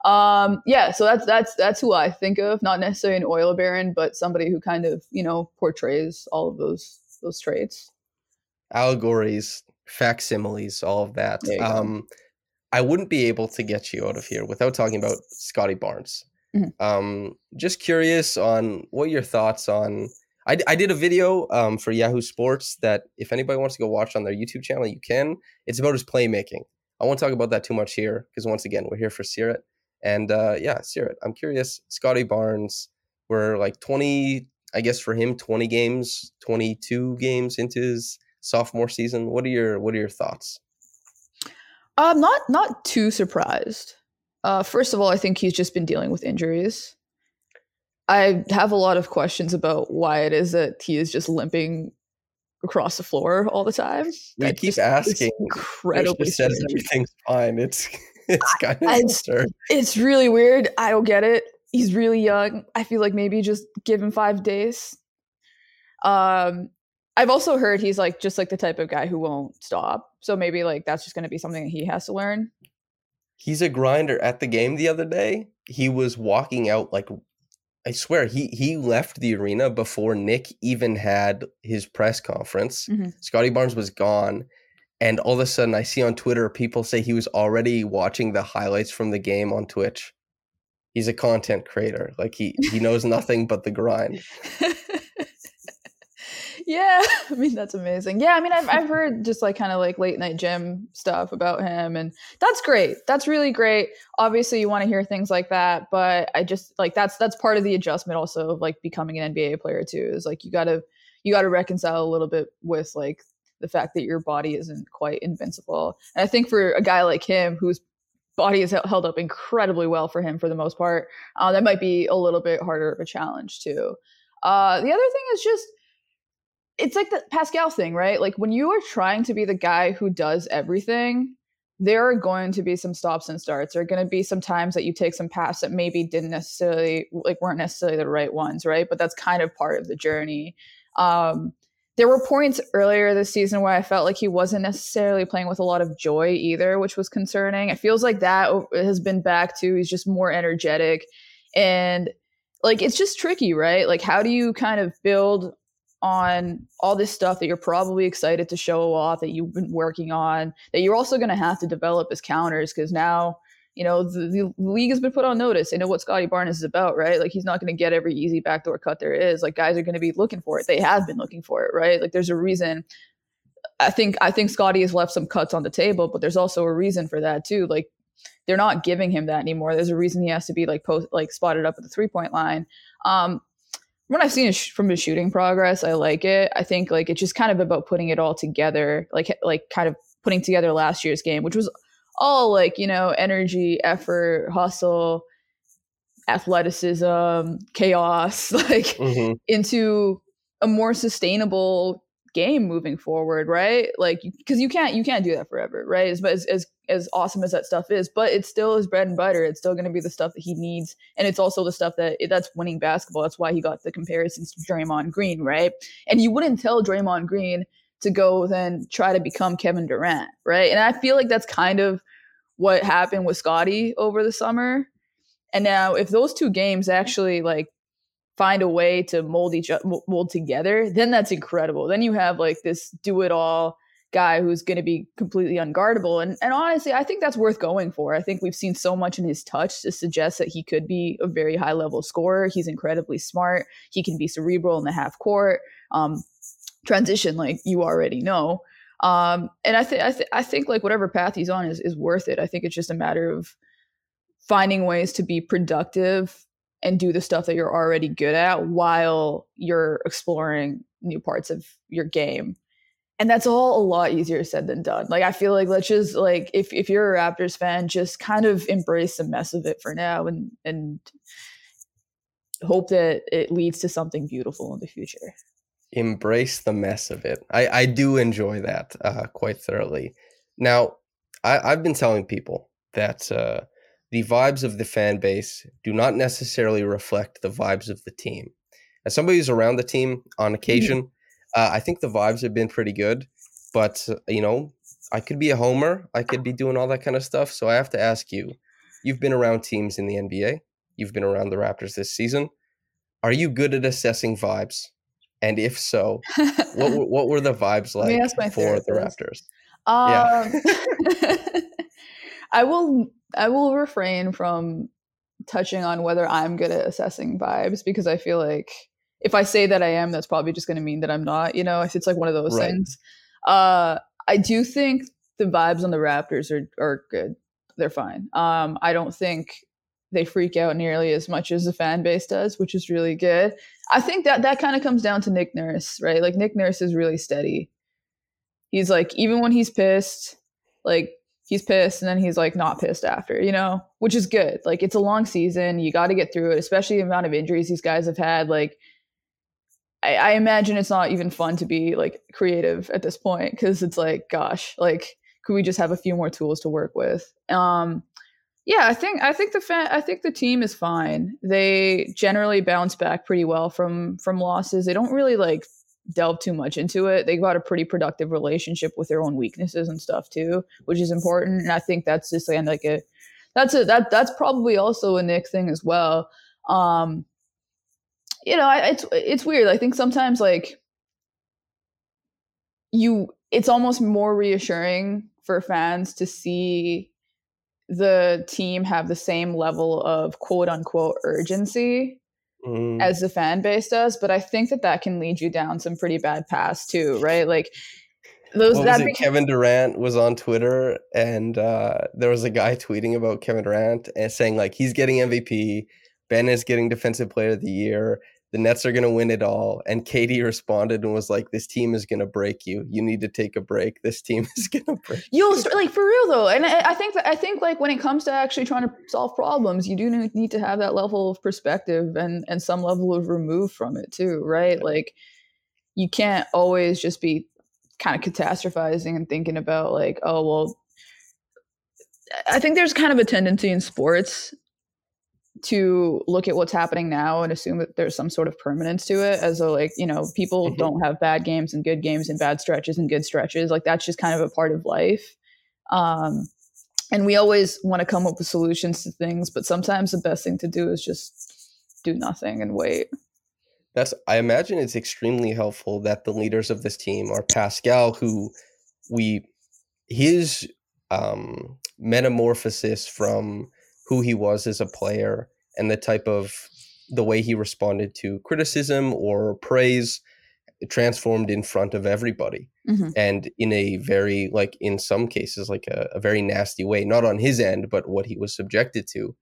[0.05, 3.93] Um, yeah, so that's, that's, that's who I think of, not necessarily an oil baron,
[3.93, 7.91] but somebody who kind of, you know, portrays all of those, those traits.
[8.73, 11.41] Allegories, facsimiles, all of that.
[11.61, 12.07] Um,
[12.77, 16.23] I wouldn't be able to get you out of here without talking about Scottie Barnes.
[16.55, 16.69] Mm-hmm.
[16.79, 20.09] Um, just curious on what your thoughts on
[20.47, 23.87] I, I did a video um, for Yahoo Sports that if anybody wants to go
[23.87, 25.37] watch on their YouTube channel, you can.
[25.65, 26.61] It's about his playmaking.
[27.01, 29.61] I won't talk about that too much here because once again, we're here for Seerat.
[30.03, 31.81] And uh, yeah, Seerat, I'm curious.
[31.89, 32.89] Scottie Barnes,
[33.27, 39.31] we're like 20, I guess for him, 20 games, 22 games into his sophomore season.
[39.31, 40.59] What are your What are your thoughts?
[41.97, 43.93] I'm not not too surprised.
[44.43, 46.95] Uh, first of all, I think he's just been dealing with injuries.
[48.07, 51.91] I have a lot of questions about why it is that he is just limping
[52.63, 54.05] across the floor all the time.
[54.37, 55.31] We keep just, asking.
[55.39, 57.59] Incredibly says everything's fine.
[57.59, 57.89] It's
[58.27, 59.23] it's kind of it's,
[59.69, 60.69] it's really weird.
[60.77, 61.43] I don't get it.
[61.71, 62.63] He's really young.
[62.75, 64.97] I feel like maybe just give him five days.
[66.03, 66.69] Um,
[67.17, 70.09] I've also heard he's like just like the type of guy who won't stop.
[70.27, 72.51] So maybe like that's just going to be something that he has to learn.
[73.37, 74.21] He's a grinder.
[74.21, 77.07] At the game the other day, he was walking out like
[77.87, 82.87] I swear he he left the arena before Nick even had his press conference.
[82.87, 83.11] Mm-hmm.
[83.21, 84.47] Scottie Barnes was gone.
[84.99, 88.33] And all of a sudden I see on Twitter people say he was already watching
[88.33, 90.13] the highlights from the game on Twitch.
[90.93, 92.11] He's a content creator.
[92.17, 94.21] Like he he knows nothing but the grind.
[96.67, 97.01] yeah
[97.31, 98.19] i mean that's amazing.
[98.19, 101.31] Yeah i mean I've, I've heard just like kind of like late night gym stuff
[101.31, 102.97] about him and that's great.
[103.07, 103.89] That's really great.
[104.19, 107.57] Obviously you want to hear things like that but i just like that's that's part
[107.57, 110.83] of the adjustment also of like becoming an nba player too is like you gotta
[111.23, 113.23] you gotta reconcile a little bit with like
[113.61, 115.97] the fact that your body isn't quite invincible.
[116.15, 117.79] And i think for a guy like him whose
[118.35, 121.07] body is held up incredibly well for him for the most part
[121.37, 123.95] uh, that might be a little bit harder of a challenge too.
[124.43, 125.67] Uh, the other thing is just
[126.77, 128.21] it's like the Pascal thing, right?
[128.21, 131.35] Like when you are trying to be the guy who does everything,
[131.79, 133.73] there are going to be some stops and starts.
[133.73, 136.31] There are going to be some times that you take some paths that maybe didn't
[136.31, 138.87] necessarily like weren't necessarily the right ones, right?
[138.89, 140.55] But that's kind of part of the journey.
[140.97, 141.53] Um,
[141.97, 145.59] there were points earlier this season where I felt like he wasn't necessarily playing with
[145.59, 147.69] a lot of joy either, which was concerning.
[147.69, 151.05] It feels like that has been back to he's just more energetic
[151.55, 152.11] and
[152.63, 153.87] like it's just tricky, right?
[153.87, 155.53] Like how do you kind of build
[156.01, 160.11] on all this stuff that you're probably excited to show off that you've been working
[160.11, 163.37] on that you're also going to have to develop as counters because now
[163.73, 165.69] you know the, the, league has been put on notice.
[165.69, 167.19] They know what scottie barnes is about right?
[167.19, 169.43] Like he's not going to get every easy backdoor cut there is.
[169.43, 170.67] Like guys are going to be looking for it.
[170.67, 172.01] They have been looking for it right?
[172.01, 172.83] Like there's a reason.
[173.79, 176.63] I think i think scottie has left some cuts on the table but there's also
[176.63, 177.67] a reason for that too.
[177.67, 177.89] Like
[178.47, 179.75] they're not giving him that anymore.
[179.75, 182.07] There's a reason he has to be like post like spotted up at the three
[182.07, 182.65] point line.
[183.05, 183.41] Um
[184.07, 186.51] when I've seen sh- from his shooting progress, I like it.
[186.55, 189.87] I think like it's just kind of about putting it all together, like like kind
[189.87, 191.69] of putting together last year's game, which was
[192.17, 195.23] all like you know energy, effort, hustle,
[196.27, 199.33] athleticism, chaos, like mm-hmm.
[199.47, 200.21] into
[200.61, 202.03] a more sustainable
[202.37, 203.89] game moving forward, right?
[203.97, 206.07] Like because you can't you can't do that forever, right?
[206.07, 209.17] As as as as awesome as that stuff is, but it's still his bread and
[209.17, 209.43] butter.
[209.43, 211.95] It's still going to be the stuff that he needs, and it's also the stuff
[211.97, 213.23] that that's winning basketball.
[213.23, 215.71] That's why he got the comparisons to Draymond Green, right?
[216.05, 217.65] And you wouldn't tell Draymond Green
[218.01, 220.69] to go then try to become Kevin Durant, right?
[220.69, 222.03] And I feel like that's kind of
[222.57, 224.87] what happened with Scottie over the summer.
[225.53, 227.67] And now if those two games actually like
[228.37, 231.87] find a way to mold each mold together, then that's incredible.
[231.87, 233.77] Then you have like this do it all
[234.13, 236.21] guy who's going to be completely unguardable.
[236.21, 238.13] And and honestly, I think that's worth going for.
[238.13, 241.19] I think we've seen so much in his touch to suggest that he could be
[241.21, 242.47] a very high level scorer.
[242.47, 243.65] He's incredibly smart.
[243.91, 245.59] He can be cerebral in the half court.
[245.91, 246.23] Um,
[246.85, 248.61] transition, like you already know.
[249.03, 252.27] Um, and I think th- I think like whatever path he's on is is worth
[252.27, 252.39] it.
[252.39, 253.55] I think it's just a matter of
[254.39, 256.46] finding ways to be productive
[256.83, 261.65] and do the stuff that you're already good at while you're exploring new parts of
[261.89, 262.55] your game.
[263.19, 265.07] And that's all a lot easier said than done.
[265.09, 268.45] Like i feel like let's just like if, if you're a raptors fan just kind
[268.45, 270.99] of embrace the mess of it for now and and
[272.63, 275.33] hope that it leads to something beautiful in the future.
[275.91, 277.43] Embrace the mess of it.
[277.51, 280.13] I i do enjoy that uh quite thoroughly.
[280.57, 280.97] Now
[281.43, 283.61] i i've been telling people that uh
[284.11, 288.51] the vibes of the fan base do not necessarily reflect the vibes of the team.
[289.05, 290.55] As somebody who's around the team on mm-hmm.
[290.55, 291.59] occasion, mm-hmm.
[291.59, 293.27] uh, I think the vibes have been pretty good.
[293.73, 294.73] But, you know,
[295.11, 296.09] I could be a homer.
[296.13, 297.51] I could be doing all that kind of stuff.
[297.51, 298.53] So I have to ask you
[299.03, 300.59] you've been around teams in the NBA,
[300.95, 302.49] you've been around the Raptors this season.
[303.23, 304.87] Are you good at assessing vibes?
[305.41, 306.21] And if so,
[306.75, 309.43] what, what were the vibes like for the Raptors?
[309.85, 310.61] Um,
[311.21, 311.61] yeah.
[312.51, 314.89] I will I will refrain from
[315.47, 318.71] touching on whether I'm good at assessing vibes because I feel like
[319.21, 321.55] if I say that I am, that's probably just going to mean that I'm not.
[321.55, 322.71] You know, if it's like one of those right.
[322.71, 322.97] things.
[323.45, 325.03] Uh, I do think
[325.37, 327.35] the vibes on the Raptors are are good.
[327.77, 328.29] They're fine.
[328.33, 329.53] Um, I don't think
[330.11, 333.53] they freak out nearly as much as the fan base does, which is really good.
[333.91, 336.21] I think that that kind of comes down to Nick Nurse, right?
[336.21, 337.69] Like Nick Nurse is really steady.
[338.71, 340.37] He's like even when he's pissed,
[340.83, 341.11] like
[341.47, 344.59] he's pissed and then he's like not pissed after, you know, which is good.
[344.65, 345.79] Like it's a long season.
[345.79, 348.49] You got to get through it, especially the amount of injuries these guys have had.
[348.49, 348.77] Like,
[350.03, 353.81] I, I imagine it's not even fun to be like creative at this point because
[353.81, 357.33] it's like, gosh, like, could we just have a few more tools to work with?
[357.47, 358.03] Um,
[358.65, 361.37] yeah, I think I think the fa- I think the team is fine.
[361.41, 364.85] They generally bounce back pretty well from from losses.
[364.85, 365.65] They don't really like
[366.13, 367.25] delve too much into it.
[367.25, 371.11] They've got a pretty productive relationship with their own weaknesses and stuff too, which is
[371.11, 371.61] important.
[371.61, 373.01] And I think that's just like a
[373.55, 376.29] that's a that that's probably also a Nick thing as well.
[376.69, 377.25] Um,
[378.45, 379.67] you know, it's it's weird.
[379.67, 380.79] I think sometimes like
[382.91, 387.11] you, it's almost more reassuring for fans to see
[387.89, 392.19] the team have the same level of quote unquote urgency
[392.67, 393.01] mm.
[393.01, 394.17] as the fan base does.
[394.17, 397.47] But I think that that can lead you down some pretty bad paths too, right?
[397.47, 397.69] Like
[398.53, 403.15] those that became- Kevin Durant was on Twitter and uh, there was a guy tweeting
[403.15, 405.87] about Kevin Durant and saying like he's getting MVP,
[406.29, 409.43] Ben is getting Defensive Player of the Year, the Nets are going to win it
[409.43, 409.81] all.
[409.85, 412.85] And KD responded and was like, "This team is going to break you.
[412.89, 414.01] You need to take a break.
[414.01, 417.13] This team is going to break." You'll like for real though, and I, I think
[417.15, 420.09] that I think like when it comes to actually trying to solve problems, you do
[420.33, 424.11] need to have that level of perspective and and some level of remove from it
[424.11, 424.81] too, right?
[424.81, 425.13] Like
[425.95, 427.47] you can't always just be
[427.99, 430.77] kind of catastrophizing and thinking about like, oh well.
[432.51, 434.53] I think there's kind of a tendency in sports
[435.63, 439.15] to look at what's happening now and assume that there's some sort of permanence to
[439.15, 440.77] it as though like you know people mm-hmm.
[440.77, 444.05] don't have bad games and good games and bad stretches and good stretches like that's
[444.05, 445.35] just kind of a part of life
[445.91, 446.47] um
[447.11, 450.43] and we always want to come up with solutions to things but sometimes the best
[450.43, 451.47] thing to do is just
[452.07, 453.07] do nothing and wait.
[453.93, 458.51] That's I imagine it's extremely helpful that the leaders of this team are Pascal, who
[459.09, 459.45] we
[460.07, 460.71] his
[461.09, 463.69] um, metamorphosis from
[464.07, 466.53] who he was as a player and the type of
[467.09, 470.21] the way he responded to criticism or praise
[470.89, 472.69] transformed in front of everybody.
[472.89, 473.09] Mm-hmm.
[473.17, 477.25] and in a very like in some cases like a, a, very nasty way not
[477.25, 479.35] on his end but what he was subjected to.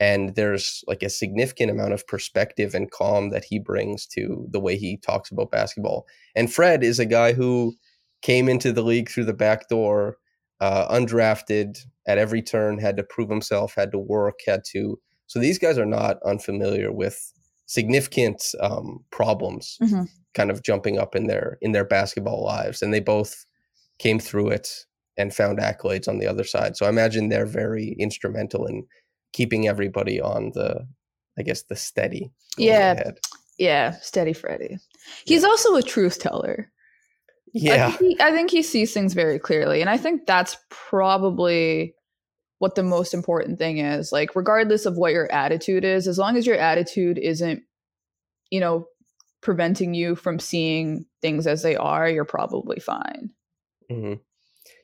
[0.00, 4.58] And there's like a significant amount of perspective and calm that he brings to the
[4.58, 6.06] way he talks about basketball.
[6.34, 7.76] And fred is a guy who
[8.20, 10.16] came into the league through the back door
[10.60, 15.38] uh, undrafted at every turn had to prove himself had to work had to so
[15.38, 17.32] these guys are not unfamiliar with
[17.66, 20.04] significant um, problems mm-hmm.
[20.34, 23.44] kind of jumping up in their in their basketball lives and they both
[23.98, 24.84] came through it
[25.16, 28.84] and found accolades on the other side so i imagine they're very instrumental in
[29.32, 30.86] keeping everybody on the
[31.38, 33.18] i guess the steady yeah ahead.
[33.58, 34.78] yeah steady freddy
[35.26, 35.48] he's yeah.
[35.48, 36.70] also a truth teller
[37.54, 40.56] yeah I think, he, I think he sees things very clearly and i think that's
[40.70, 41.94] probably
[42.58, 44.12] what the most important thing is.
[44.12, 47.62] Like, regardless of what your attitude is, as long as your attitude isn't,
[48.50, 48.86] you know,
[49.40, 53.30] preventing you from seeing things as they are, you're probably fine.
[53.90, 54.14] Mm-hmm.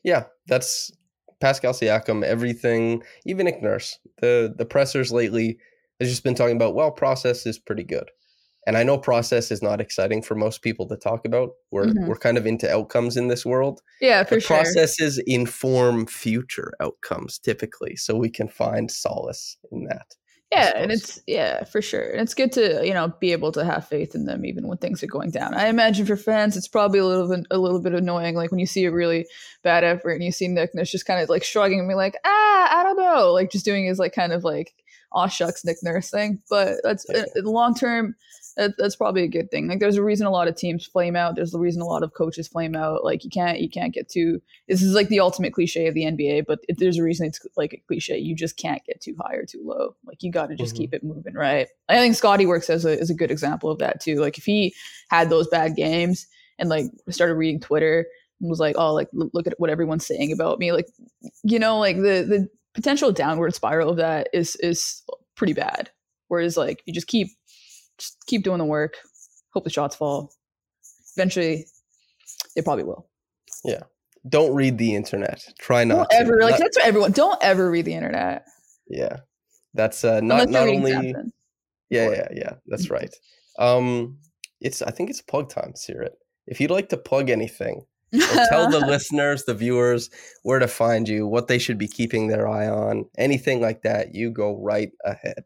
[0.04, 0.92] Yeah, that's
[1.40, 2.22] Pascal Siakam.
[2.22, 5.58] Everything, even Nick Nurse, the the pressers lately
[5.98, 6.74] has just been talking about.
[6.74, 8.10] Well, process is pretty good.
[8.66, 11.50] And I know process is not exciting for most people to talk about.
[11.70, 12.06] We're mm-hmm.
[12.06, 13.80] we're kind of into outcomes in this world.
[14.00, 14.56] Yeah, for sure.
[14.56, 20.14] Processes inform future outcomes typically, so we can find solace in that.
[20.54, 22.10] Yeah, and it's yeah, for sure.
[22.10, 24.78] And it's good to, you know, be able to have faith in them even when
[24.78, 25.52] things are going down.
[25.52, 28.60] I imagine for fans it's probably a little bit a little bit annoying like when
[28.60, 29.26] you see a really
[29.64, 32.16] bad effort and you see Nick Nurse just kind of like shrugging and be like,
[32.24, 34.74] "Ah, I don't know." Like just doing his like kind of like
[35.12, 36.40] aw shucks Nick Nurse thing.
[36.48, 37.24] But that's yeah.
[37.36, 38.14] uh, long term
[38.56, 39.68] that's probably a good thing.
[39.68, 41.34] Like there's a reason a lot of teams flame out.
[41.34, 43.04] There's a reason a lot of coaches flame out.
[43.04, 44.40] Like you can't you can't get too.
[44.68, 47.40] This is like the ultimate cliche of the NBA, but if there's a reason it's
[47.56, 48.18] like a cliche.
[48.18, 49.96] You just can't get too high or too low.
[50.04, 50.82] Like you got to just mm-hmm.
[50.82, 51.66] keep it moving, right?
[51.88, 54.20] I think Scottie works as a as a good example of that too.
[54.20, 54.74] Like if he
[55.08, 56.26] had those bad games
[56.58, 58.06] and like started reading Twitter
[58.40, 60.86] and was like, oh, like look at what everyone's saying about me, like
[61.42, 65.02] you know, like the the potential downward spiral of that is is
[65.36, 65.90] pretty bad.
[66.28, 67.28] Whereas like you just keep
[67.98, 68.94] just keep doing the work.
[69.52, 70.32] Hope the shots fall.
[71.16, 71.66] Eventually,
[72.54, 73.08] they probably will.
[73.64, 73.82] Yeah.
[74.28, 75.44] Don't read the internet.
[75.58, 76.16] Try not don't to.
[76.16, 77.12] Ever, like that's what everyone.
[77.12, 78.46] Don't ever read the internet.
[78.88, 79.18] Yeah,
[79.74, 81.14] that's uh, not not only.
[81.90, 82.52] Yeah, yeah, yeah.
[82.66, 83.14] That's right.
[83.58, 84.18] Um,
[84.60, 86.12] it's I think it's plug time, Seerat.
[86.46, 87.84] If you'd like to plug anything,
[88.48, 90.08] tell the listeners, the viewers,
[90.42, 94.14] where to find you, what they should be keeping their eye on, anything like that.
[94.14, 95.44] You go right ahead.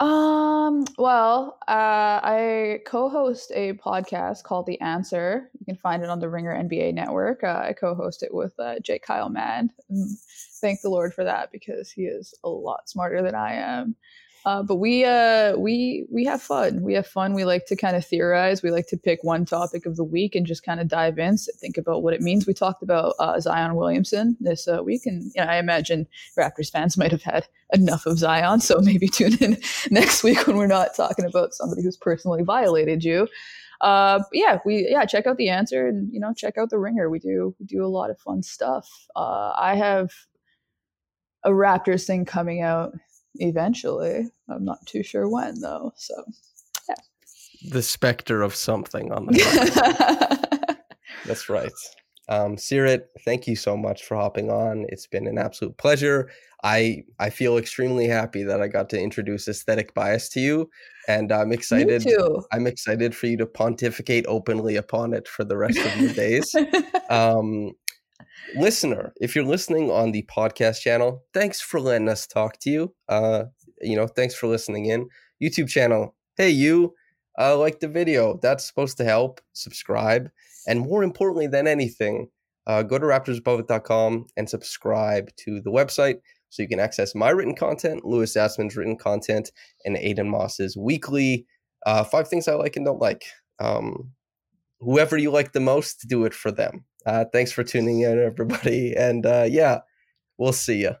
[0.00, 5.50] Um, well, uh, I co-host a podcast called The Answer.
[5.58, 7.44] You can find it on the Ringer NBA network.
[7.44, 9.70] Uh, I co-host it with uh, Jake Kyle Mann.
[10.60, 13.96] thank the Lord for that because he is a lot smarter than I am.
[14.44, 16.82] Uh, but we uh, we we have fun.
[16.82, 17.32] We have fun.
[17.32, 18.62] We like to kind of theorize.
[18.62, 21.38] We like to pick one topic of the week and just kind of dive in,
[21.38, 22.46] think about what it means.
[22.46, 26.06] We talked about uh, Zion Williamson this uh, week, and you know, I imagine
[26.38, 29.56] Raptors fans might have had enough of Zion, so maybe tune in
[29.90, 33.28] next week when we're not talking about somebody who's personally violated you.
[33.80, 37.08] Uh, yeah, we yeah check out the answer and you know check out the Ringer.
[37.08, 38.88] We do we do a lot of fun stuff.
[39.16, 40.12] Uh, I have
[41.44, 42.92] a Raptors thing coming out
[43.36, 44.28] eventually.
[44.48, 45.92] I'm not too sure when though.
[45.96, 46.14] So,
[46.88, 46.94] yeah.
[47.70, 50.78] The specter of something on the.
[51.26, 51.72] That's right.
[52.28, 54.86] Um, Seerat, thank you so much for hopping on.
[54.88, 56.30] It's been an absolute pleasure.
[56.62, 60.70] I I feel extremely happy that I got to introduce aesthetic bias to you,
[61.06, 62.06] and I'm excited.
[62.52, 66.54] I'm excited for you to pontificate openly upon it for the rest of your days.
[67.10, 67.72] um,
[68.56, 72.94] listener, if you're listening on the podcast channel, thanks for letting us talk to you.
[73.08, 73.44] Uh,
[73.80, 75.08] you know, thanks for listening in.
[75.42, 76.94] YouTube channel, hey you,
[77.38, 78.38] uh, like the video.
[78.42, 79.40] That's supposed to help.
[79.52, 80.30] Subscribe,
[80.66, 82.28] and more importantly than anything,
[82.66, 87.56] uh, go to raptorsrepublic.com and subscribe to the website so you can access my written
[87.56, 89.50] content, Louis Zatzman's written content,
[89.84, 91.46] and Aiden Moss's weekly
[91.84, 93.24] uh, five things I like and don't like.
[93.58, 94.12] Um,
[94.80, 96.84] whoever you like the most, do it for them.
[97.06, 98.94] Uh, thanks for tuning in, everybody.
[98.96, 99.80] And uh, yeah,
[100.38, 100.96] we'll see you.